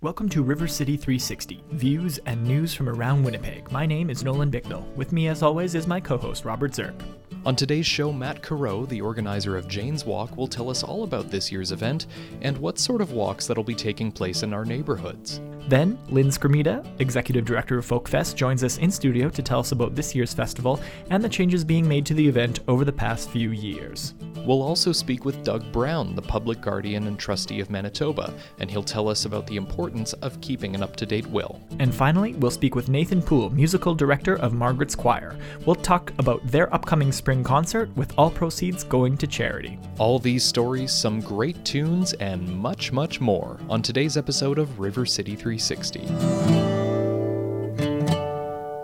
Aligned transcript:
Welcome 0.00 0.28
to 0.28 0.44
River 0.44 0.68
City 0.68 0.96
360, 0.96 1.60
views 1.72 2.18
and 2.18 2.44
news 2.44 2.72
from 2.72 2.88
around 2.88 3.24
Winnipeg. 3.24 3.72
My 3.72 3.84
name 3.84 4.10
is 4.10 4.22
Nolan 4.22 4.48
Bicknell. 4.48 4.86
With 4.94 5.10
me, 5.10 5.26
as 5.26 5.42
always, 5.42 5.74
is 5.74 5.88
my 5.88 5.98
co 5.98 6.16
host, 6.16 6.44
Robert 6.44 6.70
Zirk. 6.70 6.94
On 7.44 7.56
today's 7.56 7.84
show, 7.84 8.12
Matt 8.12 8.40
Carreau, 8.40 8.88
the 8.88 9.00
organizer 9.00 9.56
of 9.56 9.66
Jane's 9.66 10.04
Walk, 10.04 10.36
will 10.36 10.46
tell 10.46 10.70
us 10.70 10.84
all 10.84 11.02
about 11.02 11.32
this 11.32 11.50
year's 11.50 11.72
event 11.72 12.06
and 12.42 12.56
what 12.58 12.78
sort 12.78 13.00
of 13.00 13.10
walks 13.10 13.48
that'll 13.48 13.64
be 13.64 13.74
taking 13.74 14.12
place 14.12 14.44
in 14.44 14.54
our 14.54 14.64
neighborhoods. 14.64 15.40
Then, 15.66 15.98
Lynne 16.08 16.28
Skromeda, 16.28 16.86
Executive 17.00 17.44
Director 17.44 17.78
of 17.78 17.86
Folkfest, 17.86 18.34
joins 18.36 18.64
us 18.64 18.78
in 18.78 18.90
studio 18.90 19.28
to 19.28 19.42
tell 19.42 19.60
us 19.60 19.72
about 19.72 19.94
this 19.94 20.14
year's 20.14 20.32
festival 20.32 20.80
and 21.10 21.22
the 21.22 21.28
changes 21.28 21.64
being 21.64 21.86
made 21.86 22.06
to 22.06 22.14
the 22.14 22.26
event 22.26 22.60
over 22.68 22.84
the 22.84 22.92
past 22.92 23.30
few 23.30 23.50
years. 23.50 24.14
We'll 24.46 24.62
also 24.62 24.92
speak 24.92 25.26
with 25.26 25.44
Doug 25.44 25.70
Brown, 25.72 26.14
the 26.14 26.22
public 26.22 26.62
guardian 26.62 27.06
and 27.06 27.18
trustee 27.18 27.60
of 27.60 27.68
Manitoba, 27.68 28.32
and 28.60 28.70
he'll 28.70 28.82
tell 28.82 29.08
us 29.08 29.26
about 29.26 29.46
the 29.46 29.56
importance 29.56 30.14
of 30.14 30.40
keeping 30.40 30.74
an 30.74 30.82
up 30.82 30.96
to 30.96 31.04
date 31.04 31.26
will. 31.26 31.60
And 31.80 31.94
finally, 31.94 32.32
we'll 32.34 32.50
speak 32.50 32.74
with 32.74 32.88
Nathan 32.88 33.20
Poole, 33.20 33.50
Musical 33.50 33.94
Director 33.94 34.36
of 34.36 34.54
Margaret's 34.54 34.94
Choir. 34.94 35.36
We'll 35.66 35.74
talk 35.74 36.12
about 36.18 36.46
their 36.46 36.72
upcoming 36.74 37.12
spring 37.12 37.44
concert, 37.44 37.94
with 37.94 38.14
all 38.16 38.30
proceeds 38.30 38.84
going 38.84 39.18
to 39.18 39.26
charity. 39.26 39.78
All 39.98 40.18
these 40.18 40.44
stories, 40.44 40.92
some 40.92 41.20
great 41.20 41.62
tunes, 41.64 42.14
and 42.14 42.48
much, 42.48 42.90
much 42.90 43.20
more 43.20 43.58
on 43.68 43.82
today's 43.82 44.16
episode 44.16 44.58
of 44.58 44.78
River 44.78 45.04
City 45.04 45.36
360. 45.48 46.00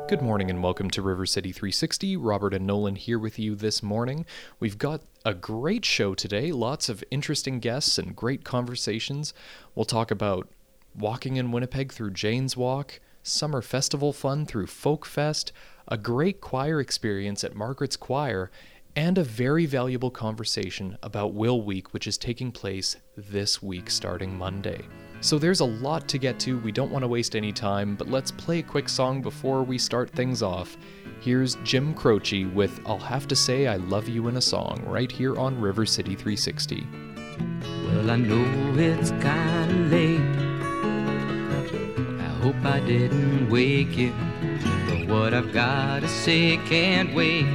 Good 0.08 0.22
morning 0.22 0.48
and 0.48 0.62
welcome 0.62 0.88
to 0.92 1.02
River 1.02 1.26
City 1.26 1.52
360. 1.52 2.16
Robert 2.16 2.54
and 2.54 2.66
Nolan 2.66 2.96
here 2.96 3.18
with 3.18 3.38
you 3.38 3.54
this 3.54 3.82
morning. 3.82 4.24
We've 4.60 4.78
got 4.78 5.02
a 5.26 5.34
great 5.34 5.84
show 5.84 6.14
today, 6.14 6.52
lots 6.52 6.88
of 6.88 7.04
interesting 7.10 7.60
guests 7.60 7.98
and 7.98 8.16
great 8.16 8.44
conversations. 8.44 9.34
We'll 9.74 9.84
talk 9.84 10.10
about 10.10 10.48
walking 10.94 11.36
in 11.36 11.52
Winnipeg 11.52 11.92
through 11.92 12.12
Jane's 12.12 12.56
Walk, 12.56 12.98
summer 13.22 13.60
festival 13.60 14.14
fun 14.14 14.46
through 14.46 14.68
Folk 14.68 15.04
Fest, 15.04 15.52
a 15.86 15.98
great 15.98 16.40
choir 16.40 16.80
experience 16.80 17.44
at 17.44 17.54
Margaret's 17.54 17.98
Choir, 17.98 18.50
and 18.96 19.18
a 19.18 19.24
very 19.24 19.66
valuable 19.66 20.10
conversation 20.10 20.96
about 21.02 21.34
Will 21.34 21.60
Week, 21.60 21.92
which 21.92 22.06
is 22.06 22.16
taking 22.16 22.50
place 22.50 22.96
this 23.18 23.62
week 23.62 23.90
starting 23.90 24.38
Monday. 24.38 24.80
So 25.24 25.38
there's 25.38 25.60
a 25.60 25.64
lot 25.64 26.06
to 26.08 26.18
get 26.18 26.38
to, 26.40 26.58
we 26.58 26.70
don't 26.70 26.90
want 26.90 27.02
to 27.02 27.08
waste 27.08 27.34
any 27.34 27.50
time, 27.50 27.94
but 27.94 28.10
let's 28.10 28.30
play 28.30 28.58
a 28.58 28.62
quick 28.62 28.90
song 28.90 29.22
before 29.22 29.62
we 29.62 29.78
start 29.78 30.10
things 30.10 30.42
off. 30.42 30.76
Here's 31.20 31.54
Jim 31.64 31.94
Croce 31.94 32.44
with 32.44 32.78
I'll 32.84 32.98
Have 32.98 33.26
to 33.28 33.34
Say 33.34 33.66
I 33.66 33.76
Love 33.76 34.06
You 34.06 34.28
in 34.28 34.36
a 34.36 34.42
Song, 34.42 34.84
right 34.84 35.10
here 35.10 35.38
on 35.38 35.58
River 35.58 35.86
City 35.86 36.14
360. 36.14 36.86
Well, 37.86 38.10
I 38.10 38.16
know 38.16 38.44
it's 38.78 39.12
kinda 39.12 39.88
late. 39.88 40.20
I 42.20 42.28
hope 42.42 42.62
I 42.62 42.80
didn't 42.80 43.48
wake 43.48 43.96
you. 43.96 44.12
But 44.90 45.08
what 45.08 45.32
I've 45.32 45.54
gotta 45.54 46.06
say 46.06 46.58
can't 46.66 47.14
wait. 47.14 47.46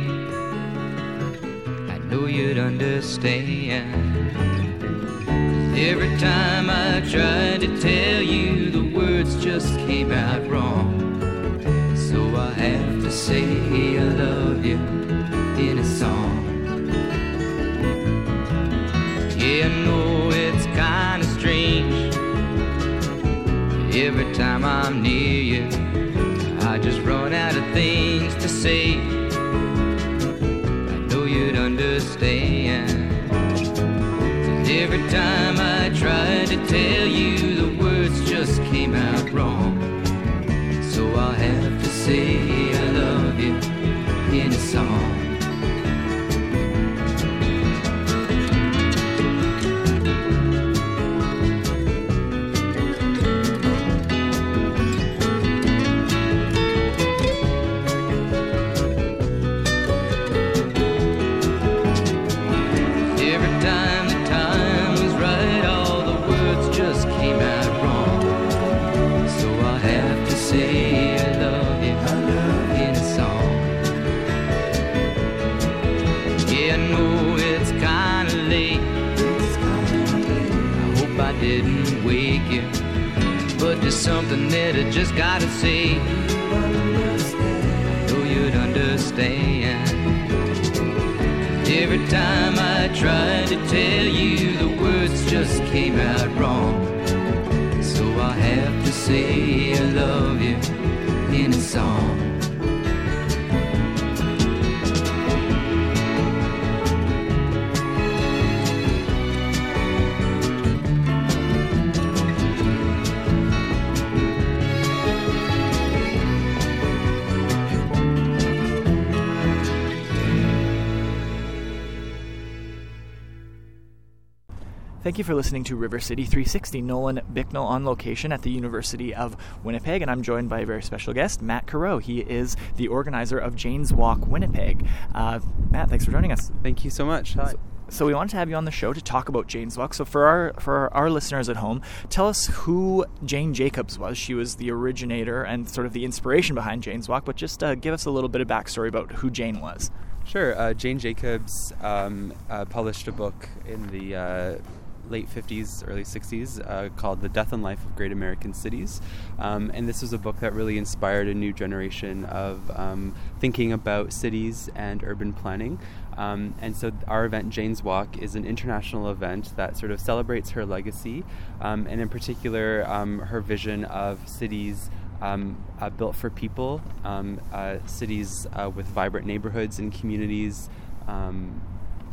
I 1.88 2.00
know 2.10 2.26
you'd 2.26 2.58
understand. 2.58 4.19
Every 5.82 6.18
time 6.18 6.70
I 6.70 7.00
tried 7.10 7.62
to 7.62 7.80
tell 7.80 8.22
you, 8.22 8.70
the 8.70 8.84
words 8.94 9.42
just 9.42 9.78
came 9.88 10.12
out 10.12 10.46
wrong. 10.50 10.92
So 11.96 12.36
I 12.36 12.52
have 12.52 13.02
to 13.02 13.10
say 13.10 13.98
I 13.98 14.04
love 14.04 14.66
you 14.66 14.76
in 14.76 15.80
a 15.80 15.86
song. 15.86 16.68
Yeah, 19.38 19.68
I 19.68 19.86
know 19.86 20.30
it's 20.32 20.66
kinda 20.66 21.26
strange. 21.40 22.14
Every 23.96 24.34
time 24.34 24.66
I'm 24.66 25.02
near 25.02 25.42
you, 25.54 25.70
I 26.68 26.78
just 26.78 27.00
run 27.04 27.32
out 27.32 27.56
of 27.56 27.64
things 27.72 28.36
to 28.44 28.50
say. 28.50 28.98
I 30.94 30.98
know 31.08 31.24
you'd 31.24 31.56
understand. 31.56 32.98
Every 34.70 35.10
time 35.10 35.59
tell 36.70 37.08
you, 37.08 37.56
the 37.56 37.84
words 37.84 38.30
just 38.30 38.62
came 38.66 38.94
out 38.94 39.32
wrong. 39.32 39.74
So 40.84 41.08
I'll 41.16 41.32
have 41.32 41.82
to 41.82 41.90
say 41.90 42.39
something 84.10 84.50
that 84.50 84.76
I 84.76 84.90
just 84.90 85.16
gotta 85.16 85.48
say. 85.62 86.00
Know 88.08 88.24
you'd 88.34 88.56
understand. 88.56 89.88
Every 91.68 92.04
time 92.08 92.56
I 92.58 92.88
tried 93.02 93.50
to 93.50 93.58
tell 93.68 94.06
you, 94.20 94.58
the 94.64 94.72
words 94.82 95.30
just 95.30 95.64
came 95.66 96.00
out 96.00 96.28
wrong. 96.40 96.74
So 97.84 98.04
I 98.20 98.34
have 98.48 98.84
to 98.84 98.92
say 98.92 99.78
I 99.78 99.84
love 100.02 100.42
you 100.42 100.58
in 101.42 101.54
a 101.54 101.64
song. 101.76 102.19
You 125.20 125.26
for 125.26 125.36
listening 125.36 125.66
to 125.66 125.76
River 125.76 126.00
City 126.00 126.24
360. 126.24 126.82
Nolan 126.82 127.20
Bicknell 127.34 127.66
on 127.66 127.84
location 127.84 128.32
at 128.32 128.42
the 128.42 128.50
University 128.50 129.14
of 129.14 129.36
Winnipeg, 129.66 130.02
and 130.02 130.10
I'm 130.10 130.22
joined 130.22 130.48
by 130.48 130.62
a 130.62 130.66
very 130.66 130.82
special 130.82 131.14
guest, 131.14 131.42
Matt 131.42 131.66
Carreau. 131.68 132.02
He 132.02 132.22
is 132.22 132.56
the 132.78 132.88
organizer 132.88 133.38
of 133.38 133.54
Jane's 133.54 133.92
Walk 133.92 134.26
Winnipeg. 134.28 134.88
Uh, 135.14 135.42
Matt, 135.72 135.90
thanks 135.90 136.06
for 136.06 136.12
joining 136.12 136.32
us. 136.32 136.54
Thank 136.64 136.86
you 136.86 136.90
so 136.90 137.06
much. 137.06 137.34
Hi. 137.34 137.56
So 137.90 138.06
we 138.06 138.14
wanted 138.14 138.30
to 138.30 138.38
have 138.38 138.50
you 138.50 138.56
on 138.56 138.64
the 138.64 138.72
show 138.72 138.94
to 138.94 139.02
talk 139.02 139.28
about 139.28 139.48
Jane's 139.48 139.78
Walk. 139.78 139.94
So 139.94 140.06
for 140.06 140.26
our 140.26 140.54
for 140.58 140.94
our 140.94 141.10
listeners 141.10 141.50
at 141.50 141.58
home, 141.58 141.82
tell 142.10 142.30
us 142.30 142.46
who 142.46 143.06
Jane 143.26 143.54
Jacobs 143.54 144.00
was. 144.00 144.18
She 144.18 144.34
was 144.34 144.56
the 144.56 144.72
originator 144.72 145.44
and 145.44 145.70
sort 145.70 145.86
of 145.86 145.92
the 145.92 146.06
inspiration 146.06 146.56
behind 146.56 146.82
Jane's 146.82 147.10
Walk. 147.10 147.26
But 147.26 147.36
just 147.36 147.62
uh, 147.62 147.76
give 147.76 147.94
us 147.94 148.06
a 148.06 148.12
little 148.12 148.30
bit 148.30 148.40
of 148.40 148.48
backstory 148.48 148.88
about 148.88 149.12
who 149.12 149.30
Jane 149.30 149.60
was. 149.60 149.92
Sure. 150.24 150.58
Uh, 150.58 150.74
Jane 150.74 150.98
Jacobs 150.98 151.74
um, 151.82 152.32
uh, 152.50 152.64
published 152.64 153.10
a 153.10 153.12
book 153.12 153.50
in 153.68 153.86
the 153.88 154.16
uh, 154.16 154.58
late 155.10 155.30
50s, 155.30 155.84
early 155.88 156.04
60s 156.04 156.60
uh, 156.70 156.90
called 156.96 157.22
The 157.22 157.30
Death 157.30 157.54
and 157.54 157.64
Life 157.64 157.84
of 157.86 157.96
Great 157.96 158.12
American 158.12 158.54
Cities. 158.54 159.02
Um, 159.38 159.72
and 159.74 159.88
this 159.88 160.02
was 160.02 160.14
a 160.14 160.18
book 160.18 160.40
that 160.40 160.54
really 160.54 160.78
inspired 160.78 161.28
a 161.28 161.34
new 161.34 161.54
generation 161.54 162.26
of 162.26 162.72
um, 162.78 163.16
thinking 163.40 163.72
about 163.74 164.14
cities 164.14 164.70
and 164.76 165.04
urban 165.04 165.34
planning. 165.34 165.80
Um, 166.18 166.54
and 166.62 166.76
so 166.76 166.92
our 167.08 167.26
event, 167.26 167.50
Jane's 167.50 167.82
Walk, 167.82 168.18
is 168.18 168.36
an 168.36 168.46
international 168.46 169.10
event 169.10 169.56
that 169.56 169.78
sort 169.78 169.92
of 169.92 170.00
celebrates 170.02 170.50
her 170.52 170.66
legacy, 170.66 171.24
um, 171.62 171.88
and 171.88 172.02
in 172.02 172.10
particular, 172.10 172.86
um, 172.88 173.20
her 173.20 173.40
vision 173.40 173.86
of 173.86 174.28
cities 174.28 174.90
um, 175.22 175.64
uh, 175.80 175.90
built 175.90 176.16
for 176.16 176.30
people, 176.30 176.82
um, 177.04 177.40
uh, 177.54 177.78
cities 177.86 178.48
uh, 178.54 178.70
with 178.70 178.86
vibrant 178.88 179.26
neighborhoods 179.28 179.80
and 179.80 179.94
communities, 179.94 180.70
um, 181.08 181.62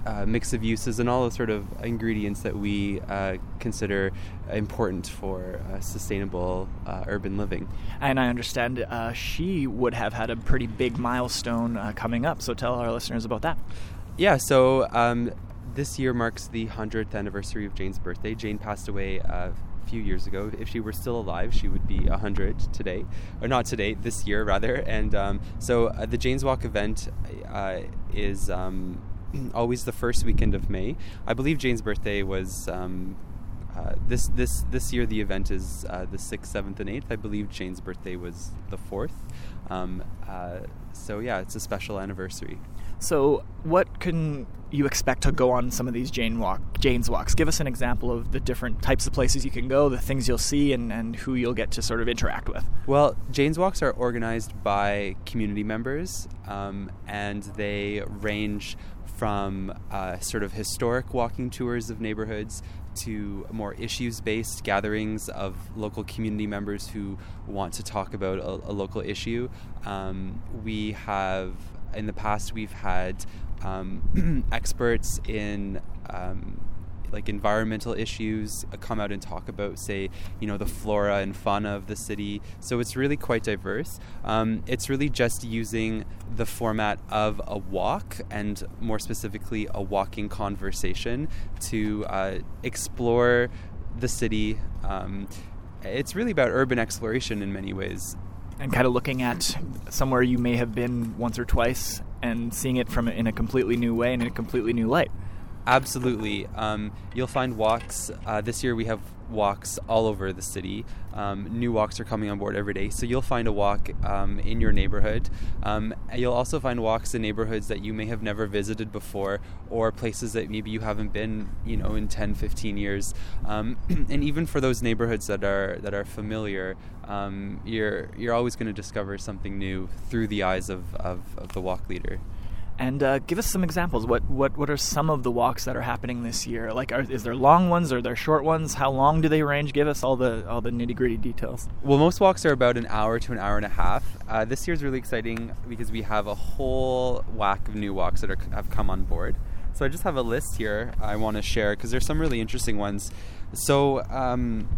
uh, 0.07 0.25
mix 0.27 0.53
of 0.53 0.63
uses, 0.63 0.99
and 1.01 1.09
all 1.09 1.25
the 1.25 1.35
sort 1.35 1.51
of 1.51 1.67
ingredients 1.83 2.43
that 2.43 2.57
we 2.57 3.01
uh, 3.09 3.37
consider 3.59 4.13
important 4.51 5.07
for 5.07 5.61
uh, 5.73 5.81
sustainable 5.81 6.69
uh, 6.87 7.05
urban 7.07 7.37
living. 7.37 7.69
And 8.01 8.21
I 8.21 8.29
understand 8.29 8.81
uh, 8.81 9.13
she 9.13 9.67
would 9.67 9.95
have 9.95 10.13
had 10.13 10.31
a 10.31 10.37
pretty 10.37 10.67
big 10.67 10.99
milestone 10.99 11.77
uh, 11.77 11.93
coming 11.95 12.25
up. 12.25 12.41
So 12.43 12.55
tell 12.55 12.75
our 12.75 12.93
listeners 12.93 13.25
about 13.25 13.43
that. 13.43 13.59
Yeah, 14.17 14.37
so 14.39 14.89
um, 14.93 15.33
this 15.75 15.99
year 15.99 16.15
marks 16.15 16.49
the 16.49 16.67
100th 16.69 17.15
anniversary 17.15 17.67
of 17.67 17.75
Jane's 17.75 17.99
birthday. 17.99 18.35
Jane 18.35 18.59
passed 18.59 18.89
away 18.89 19.21
uh, 19.21 19.51
few 19.87 20.03
years 20.03 20.27
ago. 20.27 20.51
If 20.59 20.69
she 20.69 20.81
were 20.81 20.93
still 20.93 21.19
alive, 21.19 21.55
she 21.55 21.69
would 21.69 21.87
be 21.87 22.01
100 22.01 22.73
today, 22.73 23.05
or 23.41 23.49
not 23.49 23.67
today, 23.67 23.95
this 23.95 24.27
year 24.27 24.45
rather. 24.45 24.75
And 24.75 25.15
um, 25.15 25.41
so 25.59 25.87
uh, 25.87 26.07
the 26.07 26.19
Jane's 26.19 26.45
Walk 26.45 26.65
event 26.65 27.09
uh, 27.49 27.81
is 28.13 28.51
um, 28.51 29.01
always 29.55 29.85
the 29.85 29.93
first 29.93 30.25
weekend 30.25 30.55
of 30.55 30.71
May. 30.71 30.97
I 31.27 31.35
believe 31.35 31.59
Jane's 31.59 31.83
birthday 31.83 32.23
was. 32.23 32.69
Um, 32.69 33.17
uh, 33.77 33.95
this 34.09 34.29
this 34.29 34.65
this 34.71 34.91
year 34.91 35.05
the 35.05 35.21
event 35.21 35.51
is 35.51 35.85
uh, 35.91 36.07
the 36.11 36.17
sixth, 36.17 36.51
seventh, 36.51 36.81
and 36.81 36.89
eighth. 36.89 37.09
I 37.11 37.17
believe 37.17 37.51
Jane's 37.51 37.79
birthday 37.79 38.17
was 38.17 38.53
the 38.71 38.79
fourth. 38.79 39.13
Um, 39.69 40.03
uh, 40.27 40.61
so 40.95 41.19
yeah, 41.19 41.41
it's 41.41 41.55
a 41.57 41.61
special 41.61 42.01
anniversary. 42.01 42.59
So, 42.99 43.45
what 43.63 44.01
can 44.01 44.47
you 44.71 44.87
expect 44.87 45.23
to 45.23 45.33
go 45.33 45.51
on 45.51 45.71
some 45.71 45.87
of 45.87 45.93
these 45.93 46.11
Jane 46.11 46.39
walk, 46.39 46.61
Jane's 46.81 47.11
walks? 47.11 47.35
Give 47.35 47.47
us 47.47 47.61
an 47.61 47.67
example 47.67 48.11
of 48.11 48.33
the 48.33 48.41
different 48.41 48.81
types 48.81 49.07
of 49.07 49.13
places 49.13 49.45
you 49.45 49.51
can 49.51 49.69
go, 49.69 49.89
the 49.91 49.99
things 49.99 50.27
you'll 50.27 50.39
see, 50.39 50.73
and, 50.73 50.91
and 50.91 51.15
who 51.15 51.35
you'll 51.35 51.55
get 51.55 51.71
to 51.73 51.83
sort 51.83 52.01
of 52.01 52.09
interact 52.09 52.49
with. 52.49 52.65
Well, 52.87 53.15
Jane's 53.31 53.59
walks 53.59 53.83
are 53.83 53.91
organized 53.91 54.63
by 54.63 55.17
community 55.27 55.63
members, 55.63 56.27
um, 56.49 56.91
and 57.07 57.43
they 57.43 58.03
range 58.09 58.79
from 59.17 59.73
uh, 59.91 60.19
sort 60.19 60.43
of 60.43 60.53
historic 60.53 61.15
walking 61.15 61.51
tours 61.51 61.91
of 61.91 62.01
neighborhoods 62.01 62.63
to 62.95 63.47
more 63.51 63.75
issues 63.75 64.21
based 64.21 64.65
gatherings 64.65 65.29
of 65.29 65.57
local 65.77 66.05
community 66.05 66.47
members 66.47 66.89
who 66.89 67.19
want 67.47 67.75
to 67.75 67.83
talk 67.83 68.15
about 68.15 68.39
a, 68.39 68.71
a 68.71 68.73
local 68.73 69.01
issue. 69.01 69.49
Um, 69.85 70.43
we 70.65 70.93
have, 70.93 71.55
in 71.95 72.07
the 72.07 72.13
past, 72.13 72.53
we've 72.53 72.73
had 72.73 73.25
um, 73.63 74.45
experts 74.53 75.21
in 75.27 75.81
um, 76.11 76.61
like 77.13 77.29
environmental 77.29 77.93
issues 77.95 78.65
uh, 78.73 78.77
come 78.77 79.01
out 79.01 79.13
and 79.13 79.23
talk 79.23 79.49
about 79.49 79.79
say 79.79 80.11
you 80.41 80.47
know 80.47 80.57
the 80.57 80.67
flora 80.67 81.19
and 81.19 81.37
fauna 81.37 81.77
of 81.77 81.87
the 81.87 81.97
city. 81.97 82.43
So 82.61 82.81
it's 82.81 82.97
really 82.97 83.17
quite 83.17 83.43
diverse. 83.43 83.99
Um, 84.25 84.63
it's 84.67 84.89
really 84.89 85.09
just 85.09 85.45
using 85.45 86.05
the 86.35 86.47
format 86.47 86.99
of 87.11 87.41
a 87.47 87.59
walk 87.59 88.19
and 88.31 88.63
more 88.81 88.99
specifically 88.99 89.69
a 89.73 89.83
walking 89.83 90.29
conversation 90.29 91.29
to 91.61 92.05
uh, 92.07 92.39
explore 92.63 93.49
the 93.99 94.09
city. 94.09 94.59
Um, 94.85 95.29
it's 95.83 96.15
really 96.15 96.33
about 96.33 96.49
urban 96.51 96.79
exploration 96.79 97.43
in 97.43 97.53
many 97.53 97.73
ways. 97.73 98.17
And 98.59 98.73
kind 98.73 98.87
of 98.87 98.93
looking 98.93 99.23
at 99.23 99.57
somewhere 99.91 100.23
you 100.23 100.39
may 100.39 100.57
have 100.57 100.75
been 100.75 101.19
once 101.19 101.39
or 101.39 101.45
twice 101.45 102.01
and 102.23 102.53
seeing 102.53 102.77
it 102.77 102.89
from 102.89 103.09
in 103.09 103.27
a 103.27 103.33
completely 103.33 103.77
new 103.77 103.95
way 103.95 104.13
and 104.15 104.23
in 104.23 104.29
a 104.29 104.31
completely 104.31 104.73
new 104.73 104.89
light. 104.89 105.11
Absolutely. 105.67 106.47
Um, 106.55 106.93
you'll 107.13 107.27
find 107.27 107.57
walks. 107.57 108.11
Uh, 108.25 108.41
this 108.41 108.63
year 108.63 108.77
we 108.77 108.85
have 108.85 109.01
walks 109.29 109.81
all 109.89 110.07
over 110.07 110.33
the 110.33 110.43
city. 110.43 110.85
Um, 111.13 111.59
new 111.59 111.73
walks 111.73 111.99
are 111.99 112.05
coming 112.05 112.31
on 112.31 112.39
board 112.39 112.55
every 112.55 112.73
day. 112.73 112.89
So 112.89 113.05
you'll 113.05 113.21
find 113.21 113.49
a 113.49 113.53
walk 113.53 113.91
um, 114.05 114.39
in 114.39 114.61
your 114.61 114.71
neighborhood. 114.71 115.29
Um, 115.65 115.93
you'll 116.15 116.33
also 116.35 116.61
find 116.61 116.81
walks 116.85 117.17
in 117.17 117.23
neighborhoods 117.23 117.67
that 117.67 117.85
you 117.85 117.93
may 117.93 118.07
have 118.07 118.23
never 118.23 118.47
visited 118.47 118.93
before 118.93 119.41
or 119.69 119.91
places 119.91 120.35
that 120.35 120.49
maybe 120.51 120.71
you 120.71 120.81
haven't 120.81 121.13
been, 121.13 121.49
you 121.65 121.77
know, 121.77 121.97
in 121.97 122.07
10, 122.07 122.37
15 122.37 122.77
years. 122.77 123.13
Um, 123.45 123.77
and 123.89 124.23
even 124.23 124.47
for 124.47 124.61
those 124.61 124.83
neighborhoods 124.83 125.27
that 125.27 125.43
are 125.43 125.79
that 125.81 125.95
are 125.95 126.05
familiar, 126.05 126.77
um, 127.09 127.61
you're 127.65 128.11
you're 128.17 128.35
always 128.35 128.55
going 128.55 128.69
to 128.69 128.73
discover 128.73 129.19
something 129.19 129.59
new 129.59 129.89
through 130.09 130.29
the 130.29 130.45
eyes 130.45 130.71
of, 130.71 130.95
of, 130.95 131.37
of 131.37 131.55
the 131.55 131.61
walk 131.61 131.89
leader. 131.89 132.21
And 132.79 133.03
uh, 133.03 133.21
give 133.21 133.39
us 133.39 133.47
some 133.47 133.65
examples. 133.65 134.07
What, 134.07 134.25
what 134.25 134.57
what 134.59 134.69
are 134.69 134.77
some 134.77 135.09
of 135.09 135.23
the 135.23 135.31
walks 135.31 135.65
that 135.65 135.77
are 135.77 135.83
happening 135.83 136.23
this 136.23 136.47
year? 136.47 136.73
Like, 136.75 136.93
are, 136.93 137.01
is 137.01 137.23
there 137.23 137.35
long 137.35 137.71
ones? 137.71 137.91
Are 137.91 138.03
there 138.03 138.17
short 138.17 138.45
ones? 138.45 138.75
How 138.75 138.91
long 138.91 139.23
do 139.23 139.29
they 139.29 139.43
range? 139.43 139.73
Give 139.73 139.89
us 139.89 140.03
all 140.03 140.17
the 140.17 140.47
all 140.49 140.61
the 140.61 140.71
nitty 140.71 140.95
gritty 140.95 141.17
details. 141.17 141.69
Well, 141.83 141.99
most 141.99 142.21
walks 142.21 142.45
are 142.45 142.53
about 142.53 142.77
an 142.77 142.87
hour 142.91 143.19
to 143.19 143.33
an 143.33 143.39
hour 143.39 143.57
and 143.57 143.65
a 143.65 143.71
half. 143.71 144.05
Uh, 144.29 144.45
this 144.45 144.69
year's 144.69 144.83
really 144.83 144.99
exciting 144.99 145.53
because 145.69 145.91
we 145.91 146.03
have 146.03 146.27
a 146.27 146.35
whole 146.35 147.25
whack 147.35 147.67
of 147.67 147.75
new 147.75 147.95
walks 147.95 148.21
that 148.21 148.31
are, 148.31 148.39
have 148.53 148.69
come 148.69 148.91
on 148.91 149.05
board. 149.05 149.37
So 149.73 149.85
I 149.85 149.89
just 149.89 150.05
have 150.05 150.17
a 150.17 150.23
list 150.23 150.57
here 150.57 150.93
I 151.03 151.17
want 151.17 151.37
to 151.37 151.43
share 151.43 151.77
because 151.77 151.91
there's 151.91 152.07
some 152.07 152.19
really 152.19 152.41
interesting 152.41 152.79
ones. 152.79 153.11
So 153.53 154.03
um, 154.11 154.69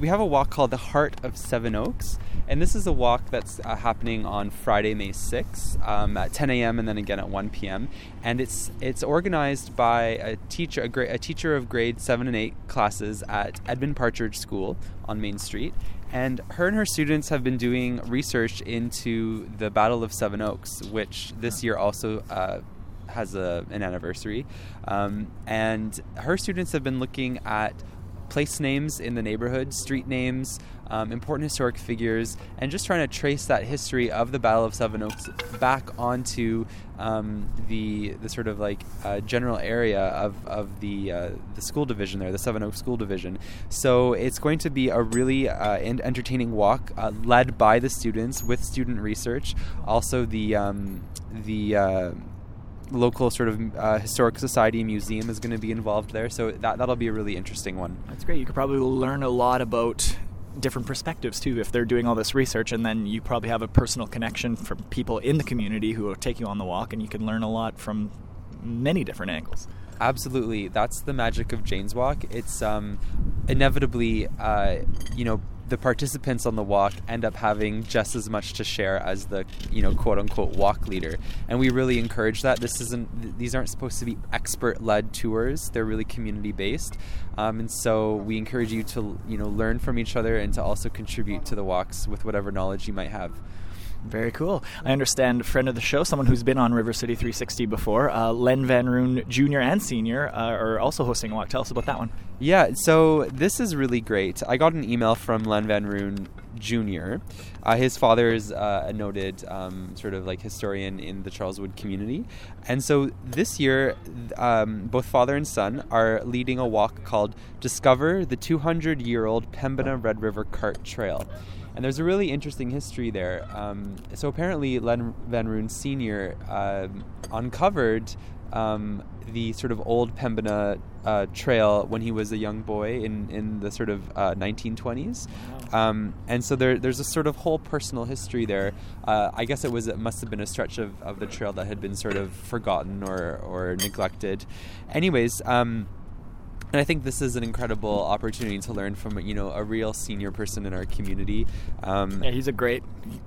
we 0.00 0.08
have 0.08 0.20
a 0.20 0.24
walk 0.24 0.50
called 0.50 0.70
the 0.70 0.76
Heart 0.76 1.24
of 1.24 1.36
Seven 1.36 1.74
Oaks, 1.74 2.18
and 2.48 2.60
this 2.60 2.74
is 2.74 2.86
a 2.86 2.92
walk 2.92 3.30
that's 3.30 3.60
uh, 3.64 3.76
happening 3.76 4.26
on 4.26 4.50
Friday, 4.50 4.94
May 4.94 5.10
6th 5.10 5.86
um, 5.86 6.16
at 6.16 6.32
10 6.32 6.50
a.m. 6.50 6.78
and 6.78 6.86
then 6.86 6.98
again 6.98 7.18
at 7.18 7.28
1 7.28 7.50
p.m. 7.50 7.88
And 8.22 8.40
it's 8.40 8.70
it's 8.80 9.02
organized 9.02 9.76
by 9.76 10.02
a 10.02 10.36
teacher, 10.48 10.82
a, 10.82 10.88
gra- 10.88 11.12
a 11.12 11.18
teacher 11.18 11.56
of 11.56 11.68
grade 11.68 12.00
seven 12.00 12.26
and 12.26 12.36
eight 12.36 12.54
classes 12.68 13.22
at 13.28 13.60
Edmund 13.66 13.96
Partridge 13.96 14.36
School 14.36 14.76
on 15.06 15.20
Main 15.20 15.38
Street. 15.38 15.74
And 16.12 16.40
her 16.52 16.68
and 16.68 16.76
her 16.76 16.86
students 16.86 17.30
have 17.30 17.42
been 17.42 17.56
doing 17.56 17.96
research 18.06 18.60
into 18.60 19.48
the 19.58 19.70
Battle 19.70 20.04
of 20.04 20.12
Seven 20.12 20.40
Oaks, 20.40 20.82
which 20.84 21.32
this 21.38 21.64
year 21.64 21.76
also 21.76 22.20
uh, 22.30 22.60
has 23.08 23.34
a, 23.34 23.64
an 23.70 23.82
anniversary. 23.82 24.46
Um, 24.86 25.28
and 25.46 25.98
her 26.16 26.36
students 26.36 26.72
have 26.72 26.82
been 26.82 27.00
looking 27.00 27.38
at 27.44 27.74
place 28.28 28.60
names 28.60 29.00
in 29.00 29.14
the 29.14 29.22
neighborhood, 29.22 29.72
street 29.72 30.06
names, 30.06 30.58
um, 30.88 31.12
important 31.12 31.44
historic 31.44 31.76
figures, 31.76 32.36
and 32.58 32.70
just 32.70 32.86
trying 32.86 33.06
to 33.06 33.12
trace 33.12 33.46
that 33.46 33.64
history 33.64 34.10
of 34.10 34.32
the 34.32 34.38
Battle 34.38 34.64
of 34.64 34.74
Seven 34.74 35.02
Oaks 35.02 35.28
back 35.58 35.98
onto 35.98 36.66
um, 36.98 37.48
the 37.68 38.10
the 38.22 38.28
sort 38.28 38.46
of 38.46 38.58
like 38.58 38.82
uh, 39.04 39.20
general 39.20 39.58
area 39.58 40.00
of, 40.00 40.46
of 40.46 40.80
the 40.80 41.12
uh, 41.12 41.30
the 41.54 41.60
school 41.60 41.84
division 41.84 42.20
there, 42.20 42.32
the 42.32 42.38
Seven 42.38 42.62
Oaks 42.62 42.78
School 42.78 42.96
Division. 42.96 43.38
So 43.68 44.12
it's 44.12 44.38
going 44.38 44.58
to 44.58 44.70
be 44.70 44.88
a 44.88 45.00
really 45.00 45.48
uh, 45.48 45.76
entertaining 45.78 46.52
walk 46.52 46.92
uh, 46.96 47.12
led 47.24 47.58
by 47.58 47.78
the 47.78 47.90
students 47.90 48.42
with 48.42 48.62
student 48.62 49.00
research. 49.00 49.54
Also 49.86 50.24
the 50.24 50.56
um, 50.56 51.02
the 51.44 51.76
uh, 51.76 52.10
local 52.90 53.30
sort 53.30 53.48
of 53.48 53.76
uh, 53.76 53.98
historic 53.98 54.38
society 54.38 54.84
museum 54.84 55.28
is 55.28 55.40
going 55.40 55.50
to 55.50 55.58
be 55.58 55.70
involved 55.70 56.10
there. 56.10 56.30
So 56.30 56.50
that 56.52 56.78
that'll 56.78 56.96
be 56.96 57.08
a 57.08 57.12
really 57.12 57.36
interesting 57.36 57.76
one. 57.76 57.96
That's 58.08 58.24
great. 58.24 58.38
You 58.38 58.46
could 58.46 58.54
probably 58.54 58.78
learn 58.78 59.22
a 59.22 59.28
lot 59.28 59.60
about 59.60 60.16
different 60.60 60.86
perspectives 60.86 61.38
too 61.38 61.60
if 61.60 61.70
they're 61.70 61.84
doing 61.84 62.06
all 62.06 62.14
this 62.14 62.34
research 62.34 62.72
and 62.72 62.84
then 62.84 63.06
you 63.06 63.20
probably 63.20 63.48
have 63.48 63.62
a 63.62 63.68
personal 63.68 64.06
connection 64.06 64.56
from 64.56 64.78
people 64.84 65.18
in 65.18 65.38
the 65.38 65.44
community 65.44 65.92
who 65.92 66.04
will 66.04 66.14
take 66.14 66.40
you 66.40 66.46
on 66.46 66.56
the 66.58 66.64
walk 66.64 66.92
and 66.92 67.02
you 67.02 67.08
can 67.08 67.26
learn 67.26 67.42
a 67.42 67.50
lot 67.50 67.78
from 67.78 68.10
many 68.62 69.04
different 69.04 69.30
angles 69.30 69.68
absolutely 70.00 70.68
that's 70.68 71.00
the 71.00 71.12
magic 71.12 71.52
of 71.52 71.62
jane's 71.62 71.94
walk 71.94 72.24
it's 72.30 72.62
um, 72.62 72.98
inevitably 73.48 74.26
uh, 74.38 74.76
you 75.14 75.26
know 75.26 75.40
the 75.68 75.78
participants 75.78 76.46
on 76.46 76.56
the 76.56 76.62
walk 76.62 76.92
end 77.08 77.24
up 77.24 77.34
having 77.34 77.82
just 77.84 78.14
as 78.14 78.30
much 78.30 78.54
to 78.54 78.64
share 78.64 78.98
as 78.98 79.26
the 79.26 79.44
you 79.70 79.82
know 79.82 79.94
quote 79.94 80.18
unquote 80.18 80.56
walk 80.56 80.86
leader. 80.86 81.16
And 81.48 81.58
we 81.58 81.70
really 81.70 81.98
encourage 81.98 82.42
that. 82.42 82.60
This 82.60 82.80
isn't 82.80 83.38
these 83.38 83.54
aren't 83.54 83.68
supposed 83.68 83.98
to 83.98 84.04
be 84.04 84.16
expert 84.32 84.82
led 84.82 85.12
tours. 85.12 85.70
They're 85.72 85.84
really 85.84 86.04
community 86.04 86.52
based 86.52 86.96
um, 87.38 87.60
and 87.60 87.70
so 87.70 88.16
we 88.16 88.38
encourage 88.38 88.72
you 88.72 88.82
to 88.82 89.18
you 89.28 89.36
know 89.36 89.48
learn 89.48 89.78
from 89.78 89.98
each 89.98 90.16
other 90.16 90.38
and 90.38 90.54
to 90.54 90.62
also 90.62 90.88
contribute 90.88 91.44
to 91.46 91.54
the 91.54 91.64
walks 91.64 92.08
with 92.08 92.24
whatever 92.24 92.50
knowledge 92.50 92.86
you 92.86 92.94
might 92.94 93.10
have 93.10 93.32
very 94.06 94.30
cool. 94.30 94.64
I 94.84 94.92
understand, 94.92 95.44
friend 95.46 95.68
of 95.68 95.74
the 95.74 95.80
show, 95.80 96.04
someone 96.04 96.26
who's 96.26 96.42
been 96.42 96.58
on 96.58 96.72
River 96.72 96.92
City 96.92 97.14
360 97.14 97.66
before, 97.66 98.10
uh, 98.10 98.32
Len 98.32 98.64
Van 98.66 98.88
Roon 98.88 99.24
Jr. 99.28 99.58
and 99.58 99.82
Senior, 99.82 100.28
uh, 100.28 100.50
are 100.50 100.78
also 100.78 101.04
hosting 101.04 101.32
a 101.32 101.34
walk. 101.34 101.48
Tell 101.48 101.60
us 101.60 101.70
about 101.70 101.86
that 101.86 101.98
one. 101.98 102.10
Yeah, 102.38 102.70
so 102.74 103.24
this 103.24 103.60
is 103.60 103.74
really 103.74 104.00
great. 104.00 104.42
I 104.46 104.56
got 104.56 104.72
an 104.74 104.84
email 104.84 105.14
from 105.14 105.44
Len 105.44 105.66
Van 105.66 105.86
Roon 105.86 106.28
Jr. 106.58 107.16
Uh, 107.62 107.76
his 107.76 107.96
father 107.96 108.32
is 108.32 108.52
uh, 108.52 108.84
a 108.86 108.92
noted 108.92 109.44
um, 109.48 109.94
sort 109.96 110.14
of 110.14 110.26
like 110.26 110.40
historian 110.40 111.00
in 111.00 111.22
the 111.22 111.30
Charleswood 111.30 111.76
community. 111.76 112.24
And 112.68 112.82
so 112.82 113.10
this 113.24 113.58
year, 113.58 113.96
um, 114.36 114.86
both 114.86 115.06
father 115.06 115.36
and 115.36 115.46
son 115.46 115.84
are 115.90 116.22
leading 116.24 116.58
a 116.58 116.66
walk 116.66 117.04
called 117.04 117.34
Discover 117.60 118.26
the 118.26 118.36
200 118.36 119.02
year 119.02 119.26
old 119.26 119.50
Pembina 119.52 119.96
Red 120.02 120.22
River 120.22 120.44
Cart 120.44 120.84
Trail. 120.84 121.26
And 121.76 121.84
there's 121.84 121.98
a 121.98 122.04
really 122.04 122.30
interesting 122.30 122.70
history 122.70 123.10
there. 123.10 123.46
Um, 123.54 123.96
so 124.14 124.28
apparently, 124.28 124.78
Len 124.78 125.14
Van 125.28 125.46
Roon 125.46 125.68
Sr. 125.68 126.36
Uh, 126.48 126.88
uncovered 127.30 128.16
um, 128.52 129.02
the 129.32 129.52
sort 129.52 129.72
of 129.72 129.86
old 129.86 130.16
Pembina 130.16 130.80
uh, 131.04 131.26
trail 131.34 131.86
when 131.86 132.00
he 132.00 132.10
was 132.10 132.32
a 132.32 132.36
young 132.36 132.62
boy 132.62 133.02
in, 133.02 133.28
in 133.30 133.60
the 133.60 133.70
sort 133.70 133.90
of 133.90 134.08
uh, 134.16 134.34
1920s. 134.34 135.28
Um, 135.72 136.14
and 136.28 136.44
so 136.44 136.56
there, 136.56 136.78
there's 136.78 137.00
a 137.00 137.04
sort 137.04 137.26
of 137.26 137.36
whole 137.36 137.58
personal 137.58 138.04
history 138.04 138.46
there. 138.46 138.72
Uh, 139.04 139.30
I 139.34 139.44
guess 139.44 139.64
it 139.64 139.70
was 139.70 139.88
it 139.88 139.98
must 139.98 140.20
have 140.20 140.30
been 140.30 140.40
a 140.40 140.46
stretch 140.46 140.78
of, 140.78 141.00
of 141.02 141.18
the 141.18 141.26
trail 141.26 141.52
that 141.54 141.66
had 141.66 141.80
been 141.80 141.94
sort 141.94 142.16
of 142.16 142.32
forgotten 142.32 143.02
or, 143.02 143.36
or 143.38 143.76
neglected. 143.76 144.46
Anyways, 144.90 145.42
um, 145.44 145.88
and 146.72 146.80
I 146.80 146.84
think 146.84 147.04
this 147.04 147.22
is 147.22 147.36
an 147.36 147.42
incredible 147.42 148.02
opportunity 148.02 148.58
to 148.58 148.72
learn 148.72 148.94
from 148.94 149.18
you 149.20 149.34
know 149.34 149.50
a 149.50 149.62
real 149.62 149.92
senior 149.92 150.30
person 150.30 150.66
in 150.66 150.72
our 150.72 150.84
community. 150.84 151.46
Um, 151.82 152.22
yeah, 152.22 152.30
he's 152.30 152.48
a 152.48 152.52
great, 152.52 152.82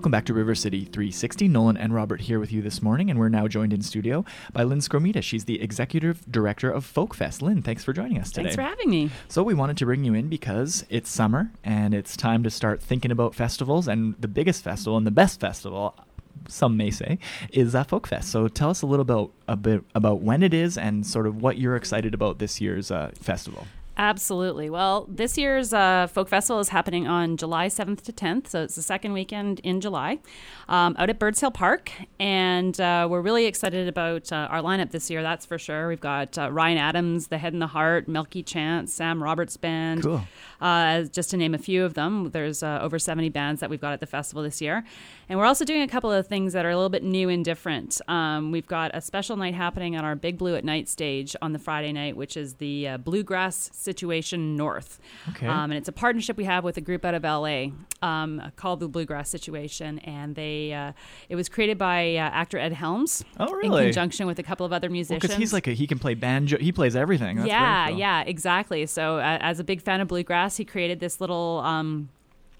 Welcome 0.00 0.12
back 0.12 0.24
to 0.24 0.32
River 0.32 0.54
City 0.54 0.86
360. 0.86 1.46
Nolan 1.48 1.76
and 1.76 1.94
Robert 1.94 2.22
here 2.22 2.40
with 2.40 2.50
you 2.50 2.62
this 2.62 2.80
morning, 2.80 3.10
and 3.10 3.18
we're 3.18 3.28
now 3.28 3.46
joined 3.46 3.74
in 3.74 3.82
studio 3.82 4.24
by 4.50 4.62
Lynne 4.62 4.78
Skromeda. 4.78 5.22
She's 5.22 5.44
the 5.44 5.60
executive 5.60 6.24
director 6.32 6.70
of 6.70 6.90
Folkfest. 6.90 7.42
Lynne, 7.42 7.60
thanks 7.60 7.84
for 7.84 7.92
joining 7.92 8.16
us 8.16 8.30
today. 8.30 8.44
Thanks 8.44 8.56
for 8.56 8.62
having 8.62 8.88
me. 8.88 9.10
So 9.28 9.42
we 9.42 9.52
wanted 9.52 9.76
to 9.76 9.84
bring 9.84 10.02
you 10.04 10.14
in 10.14 10.28
because 10.28 10.86
it's 10.88 11.10
summer 11.10 11.52
and 11.62 11.92
it's 11.92 12.16
time 12.16 12.42
to 12.44 12.50
start 12.50 12.80
thinking 12.80 13.10
about 13.10 13.34
festivals, 13.34 13.86
and 13.86 14.14
the 14.18 14.26
biggest 14.26 14.64
festival 14.64 14.96
and 14.96 15.06
the 15.06 15.10
best 15.10 15.38
festival. 15.38 15.94
Some 16.48 16.78
may 16.78 16.90
say 16.90 17.18
is 17.52 17.74
uh, 17.74 17.84
Folkfest. 17.84 18.24
So 18.24 18.48
tell 18.48 18.70
us 18.70 18.80
a 18.80 18.86
little 18.86 19.02
about 19.02 19.32
a 19.48 19.56
bit 19.56 19.84
about 19.94 20.22
when 20.22 20.42
it 20.42 20.54
is 20.54 20.78
and 20.78 21.06
sort 21.06 21.26
of 21.26 21.42
what 21.42 21.58
you're 21.58 21.76
excited 21.76 22.14
about 22.14 22.38
this 22.38 22.58
year's 22.58 22.90
uh, 22.90 23.10
festival. 23.20 23.66
Absolutely. 24.00 24.70
Well, 24.70 25.06
this 25.10 25.36
year's 25.36 25.74
uh, 25.74 26.06
Folk 26.06 26.26
Festival 26.30 26.58
is 26.58 26.70
happening 26.70 27.06
on 27.06 27.36
July 27.36 27.66
7th 27.66 28.00
to 28.04 28.12
10th, 28.14 28.46
so 28.46 28.62
it's 28.62 28.74
the 28.74 28.80
second 28.80 29.12
weekend 29.12 29.60
in 29.60 29.82
July, 29.82 30.20
um, 30.70 30.96
out 30.98 31.10
at 31.10 31.18
Birds 31.18 31.38
Hill 31.38 31.50
Park. 31.50 31.92
And 32.18 32.80
uh, 32.80 33.06
we're 33.10 33.20
really 33.20 33.44
excited 33.44 33.88
about 33.88 34.32
uh, 34.32 34.48
our 34.50 34.62
lineup 34.62 34.90
this 34.90 35.10
year, 35.10 35.20
that's 35.20 35.44
for 35.44 35.58
sure. 35.58 35.86
We've 35.86 36.00
got 36.00 36.38
uh, 36.38 36.50
Ryan 36.50 36.78
Adams, 36.78 37.26
The 37.26 37.36
Head 37.36 37.52
and 37.52 37.60
the 37.60 37.66
Heart, 37.66 38.08
Milky 38.08 38.42
Chance, 38.42 38.90
Sam 38.90 39.22
Roberts 39.22 39.58
Band, 39.58 40.02
Cool. 40.02 40.22
Uh, 40.60 41.02
just 41.04 41.30
to 41.30 41.36
name 41.36 41.54
a 41.54 41.58
few 41.58 41.84
of 41.84 41.94
them. 41.94 42.30
There's 42.30 42.62
uh, 42.62 42.80
over 42.82 42.98
70 42.98 43.28
bands 43.30 43.60
that 43.60 43.70
we've 43.70 43.80
got 43.80 43.92
at 43.92 44.00
the 44.00 44.06
festival 44.06 44.42
this 44.42 44.60
year. 44.60 44.84
And 45.28 45.38
we're 45.38 45.44
also 45.44 45.64
doing 45.64 45.82
a 45.82 45.88
couple 45.88 46.10
of 46.10 46.26
things 46.26 46.52
that 46.54 46.64
are 46.64 46.70
a 46.70 46.76
little 46.76 46.88
bit 46.88 47.04
new 47.04 47.28
and 47.28 47.44
different. 47.44 48.00
Um, 48.08 48.50
we've 48.50 48.66
got 48.66 48.90
a 48.94 49.00
special 49.00 49.36
night 49.36 49.54
happening 49.54 49.96
on 49.96 50.04
our 50.04 50.16
Big 50.16 50.38
Blue 50.38 50.56
at 50.56 50.64
Night 50.64 50.88
stage 50.88 51.36
on 51.40 51.52
the 51.52 51.58
Friday 51.58 51.92
night, 51.92 52.16
which 52.16 52.36
is 52.36 52.54
the 52.54 52.88
uh, 52.88 52.98
Bluegrass 52.98 53.70
Situation 53.72 54.56
North. 54.56 54.98
Okay. 55.30 55.46
Um, 55.46 55.70
and 55.70 55.74
it's 55.74 55.88
a 55.88 55.92
partnership 55.92 56.36
we 56.36 56.44
have 56.44 56.64
with 56.64 56.76
a 56.76 56.80
group 56.80 57.04
out 57.04 57.14
of 57.14 57.22
LA 57.22 57.66
um, 58.02 58.42
called 58.56 58.80
the 58.80 58.88
Bluegrass 58.88 59.30
Situation. 59.30 60.00
And 60.00 60.34
they 60.34 60.72
uh, 60.72 60.92
it 61.28 61.36
was 61.36 61.48
created 61.48 61.78
by 61.78 62.16
uh, 62.16 62.20
actor 62.20 62.58
Ed 62.58 62.72
Helms 62.72 63.24
Oh, 63.38 63.58
in 63.60 63.70
conjunction 63.70 64.26
with 64.26 64.38
a 64.38 64.42
couple 64.42 64.66
of 64.66 64.72
other 64.72 64.90
musicians. 64.90 65.22
Because 65.22 65.36
he's 65.36 65.52
like 65.52 65.66
a, 65.66 65.72
he 65.72 65.86
can 65.86 65.98
play 65.98 66.14
banjo, 66.14 66.58
he 66.58 66.72
plays 66.72 66.96
everything. 66.96 67.36
That's 67.36 67.48
yeah, 67.48 67.90
though. 67.90 67.96
yeah, 67.96 68.22
exactly. 68.22 68.86
So, 68.86 69.18
uh, 69.18 69.38
as 69.40 69.60
a 69.60 69.64
big 69.64 69.80
fan 69.80 70.00
of 70.00 70.08
bluegrass, 70.08 70.49
he 70.56 70.64
created 70.64 71.00
this 71.00 71.20
little 71.20 71.60
um, 71.64 72.08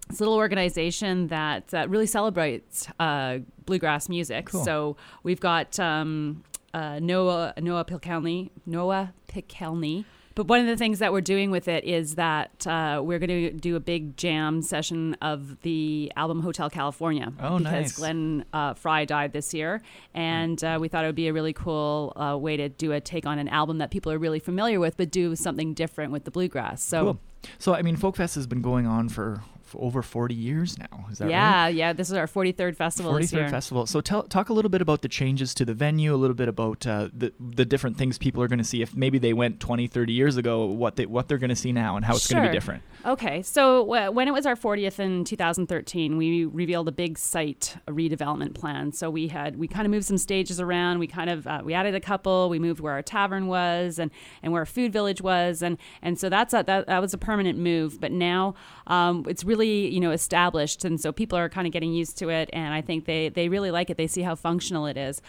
this 0.08 0.20
little 0.20 0.34
organization 0.34 1.28
that 1.28 1.68
that 1.68 1.88
really 1.88 2.06
celebrates 2.06 2.88
uh, 2.98 3.38
bluegrass 3.66 4.08
music. 4.08 4.46
Cool. 4.46 4.64
So 4.64 4.96
we've 5.22 5.40
got 5.40 5.78
um, 5.78 6.44
uh, 6.74 6.98
Noah 7.00 7.54
Noam 7.58 7.86
Pikelny 7.86 8.50
Noam 8.68 9.12
Pikelny. 9.28 10.04
But 10.36 10.46
one 10.46 10.60
of 10.60 10.66
the 10.66 10.76
things 10.76 11.00
that 11.00 11.12
we're 11.12 11.20
doing 11.20 11.50
with 11.50 11.66
it 11.66 11.84
is 11.84 12.14
that 12.14 12.66
uh, 12.66 13.02
we're 13.04 13.18
going 13.18 13.28
to 13.28 13.52
do 13.52 13.74
a 13.74 13.80
big 13.80 14.16
jam 14.16 14.62
session 14.62 15.16
of 15.20 15.60
the 15.62 16.10
album 16.16 16.40
Hotel 16.40 16.70
California. 16.70 17.32
Oh, 17.40 17.58
because 17.58 17.72
nice. 17.72 17.96
Glenn 17.96 18.44
uh, 18.52 18.74
Frey 18.74 19.04
died 19.06 19.32
this 19.32 19.52
year, 19.52 19.82
and 20.14 20.62
uh, 20.62 20.78
we 20.80 20.88
thought 20.88 21.04
it 21.04 21.08
would 21.08 21.14
be 21.16 21.28
a 21.28 21.32
really 21.32 21.52
cool 21.52 22.12
uh, 22.16 22.38
way 22.38 22.56
to 22.56 22.68
do 22.68 22.92
a 22.92 23.00
take 23.00 23.26
on 23.26 23.38
an 23.38 23.48
album 23.48 23.78
that 23.78 23.90
people 23.90 24.12
are 24.12 24.18
really 24.18 24.38
familiar 24.38 24.78
with, 24.78 24.96
but 24.96 25.10
do 25.10 25.34
something 25.34 25.74
different 25.74 26.12
with 26.12 26.24
the 26.24 26.30
bluegrass. 26.30 26.82
So. 26.82 27.04
Cool. 27.04 27.20
So 27.58 27.74
I 27.74 27.82
mean, 27.82 27.96
Folkfest 27.96 28.34
has 28.34 28.46
been 28.46 28.62
going 28.62 28.86
on 28.86 29.08
for, 29.08 29.42
over 29.78 30.02
40 30.02 30.34
years 30.34 30.78
now. 30.78 31.06
Is 31.10 31.18
that 31.18 31.24
right? 31.24 31.30
Yeah, 31.30 31.68
yeah. 31.68 31.92
This 31.92 32.08
is 32.08 32.14
our 32.14 32.26
43rd 32.26 32.76
festival 32.76 33.12
this 33.14 33.30
43rd 33.30 33.36
year. 33.36 33.48
festival. 33.48 33.86
So 33.86 34.00
tell, 34.00 34.22
talk 34.22 34.48
a 34.48 34.52
little 34.52 34.68
bit 34.68 34.82
about 34.82 35.02
the 35.02 35.08
changes 35.08 35.54
to 35.54 35.64
the 35.64 35.74
venue, 35.74 36.14
a 36.14 36.16
little 36.16 36.34
bit 36.34 36.48
about 36.48 36.86
uh, 36.86 37.08
the 37.12 37.32
the 37.38 37.64
different 37.64 37.96
things 37.96 38.18
people 38.18 38.42
are 38.42 38.48
going 38.48 38.58
to 38.58 38.64
see. 38.64 38.82
If 38.82 38.94
maybe 38.94 39.18
they 39.18 39.32
went 39.32 39.60
20, 39.60 39.86
30 39.86 40.12
years 40.12 40.36
ago, 40.36 40.66
what 40.66 40.96
they 40.96 41.06
what 41.06 41.28
they're 41.28 41.38
going 41.38 41.50
to 41.50 41.56
see 41.56 41.72
now, 41.72 41.96
and 41.96 42.04
how 42.04 42.14
it's 42.14 42.30
going 42.30 42.42
to 42.42 42.48
be 42.48 42.54
different. 42.54 42.82
Okay, 43.04 43.42
so 43.42 43.82
when 44.10 44.28
it 44.28 44.32
was 44.32 44.44
our 44.46 44.56
40th 44.56 44.98
in 44.98 45.24
2013, 45.24 46.16
we 46.16 46.44
revealed 46.44 46.88
a 46.88 46.92
big 46.92 47.16
site 47.18 47.76
redevelopment 47.88 48.54
plan. 48.54 48.92
So 48.92 49.08
we 49.08 49.28
had 49.28 49.56
we 49.56 49.68
kind 49.68 49.86
of 49.86 49.90
moved 49.90 50.06
some 50.06 50.18
stages 50.18 50.60
around. 50.60 50.98
We 50.98 51.06
kind 51.06 51.30
of 51.30 51.46
uh, 51.46 51.62
we 51.64 51.74
added 51.74 51.94
a 51.94 52.00
couple. 52.00 52.48
We 52.48 52.58
moved 52.58 52.80
where 52.80 52.92
our 52.92 53.02
tavern 53.02 53.46
was 53.46 53.98
and 53.98 54.10
and 54.42 54.52
where 54.52 54.62
our 54.62 54.66
food 54.66 54.92
village 54.92 55.22
was, 55.22 55.62
and 55.62 55.78
and 56.02 56.18
so 56.18 56.28
that's 56.28 56.52
a, 56.52 56.62
that 56.66 56.86
that 56.86 57.00
was 57.00 57.14
a 57.14 57.18
permanent 57.18 57.58
move. 57.58 58.00
But 58.00 58.12
now 58.12 58.54
um, 58.86 59.24
it's 59.28 59.44
really 59.44 59.59
you 59.68 60.00
know 60.00 60.10
established, 60.10 60.84
and 60.84 61.00
so 61.00 61.12
people 61.12 61.38
are 61.38 61.48
kind 61.48 61.66
of 61.66 61.72
getting 61.72 61.92
used 61.92 62.18
to 62.18 62.28
it, 62.28 62.50
and 62.52 62.72
I 62.74 62.80
think 62.80 63.04
they 63.04 63.28
they 63.28 63.48
really 63.48 63.70
like 63.70 63.90
it. 63.90 63.96
They 63.96 64.06
see 64.06 64.22
how 64.22 64.34
functional 64.34 64.86
it 64.86 64.96
is. 64.96 65.20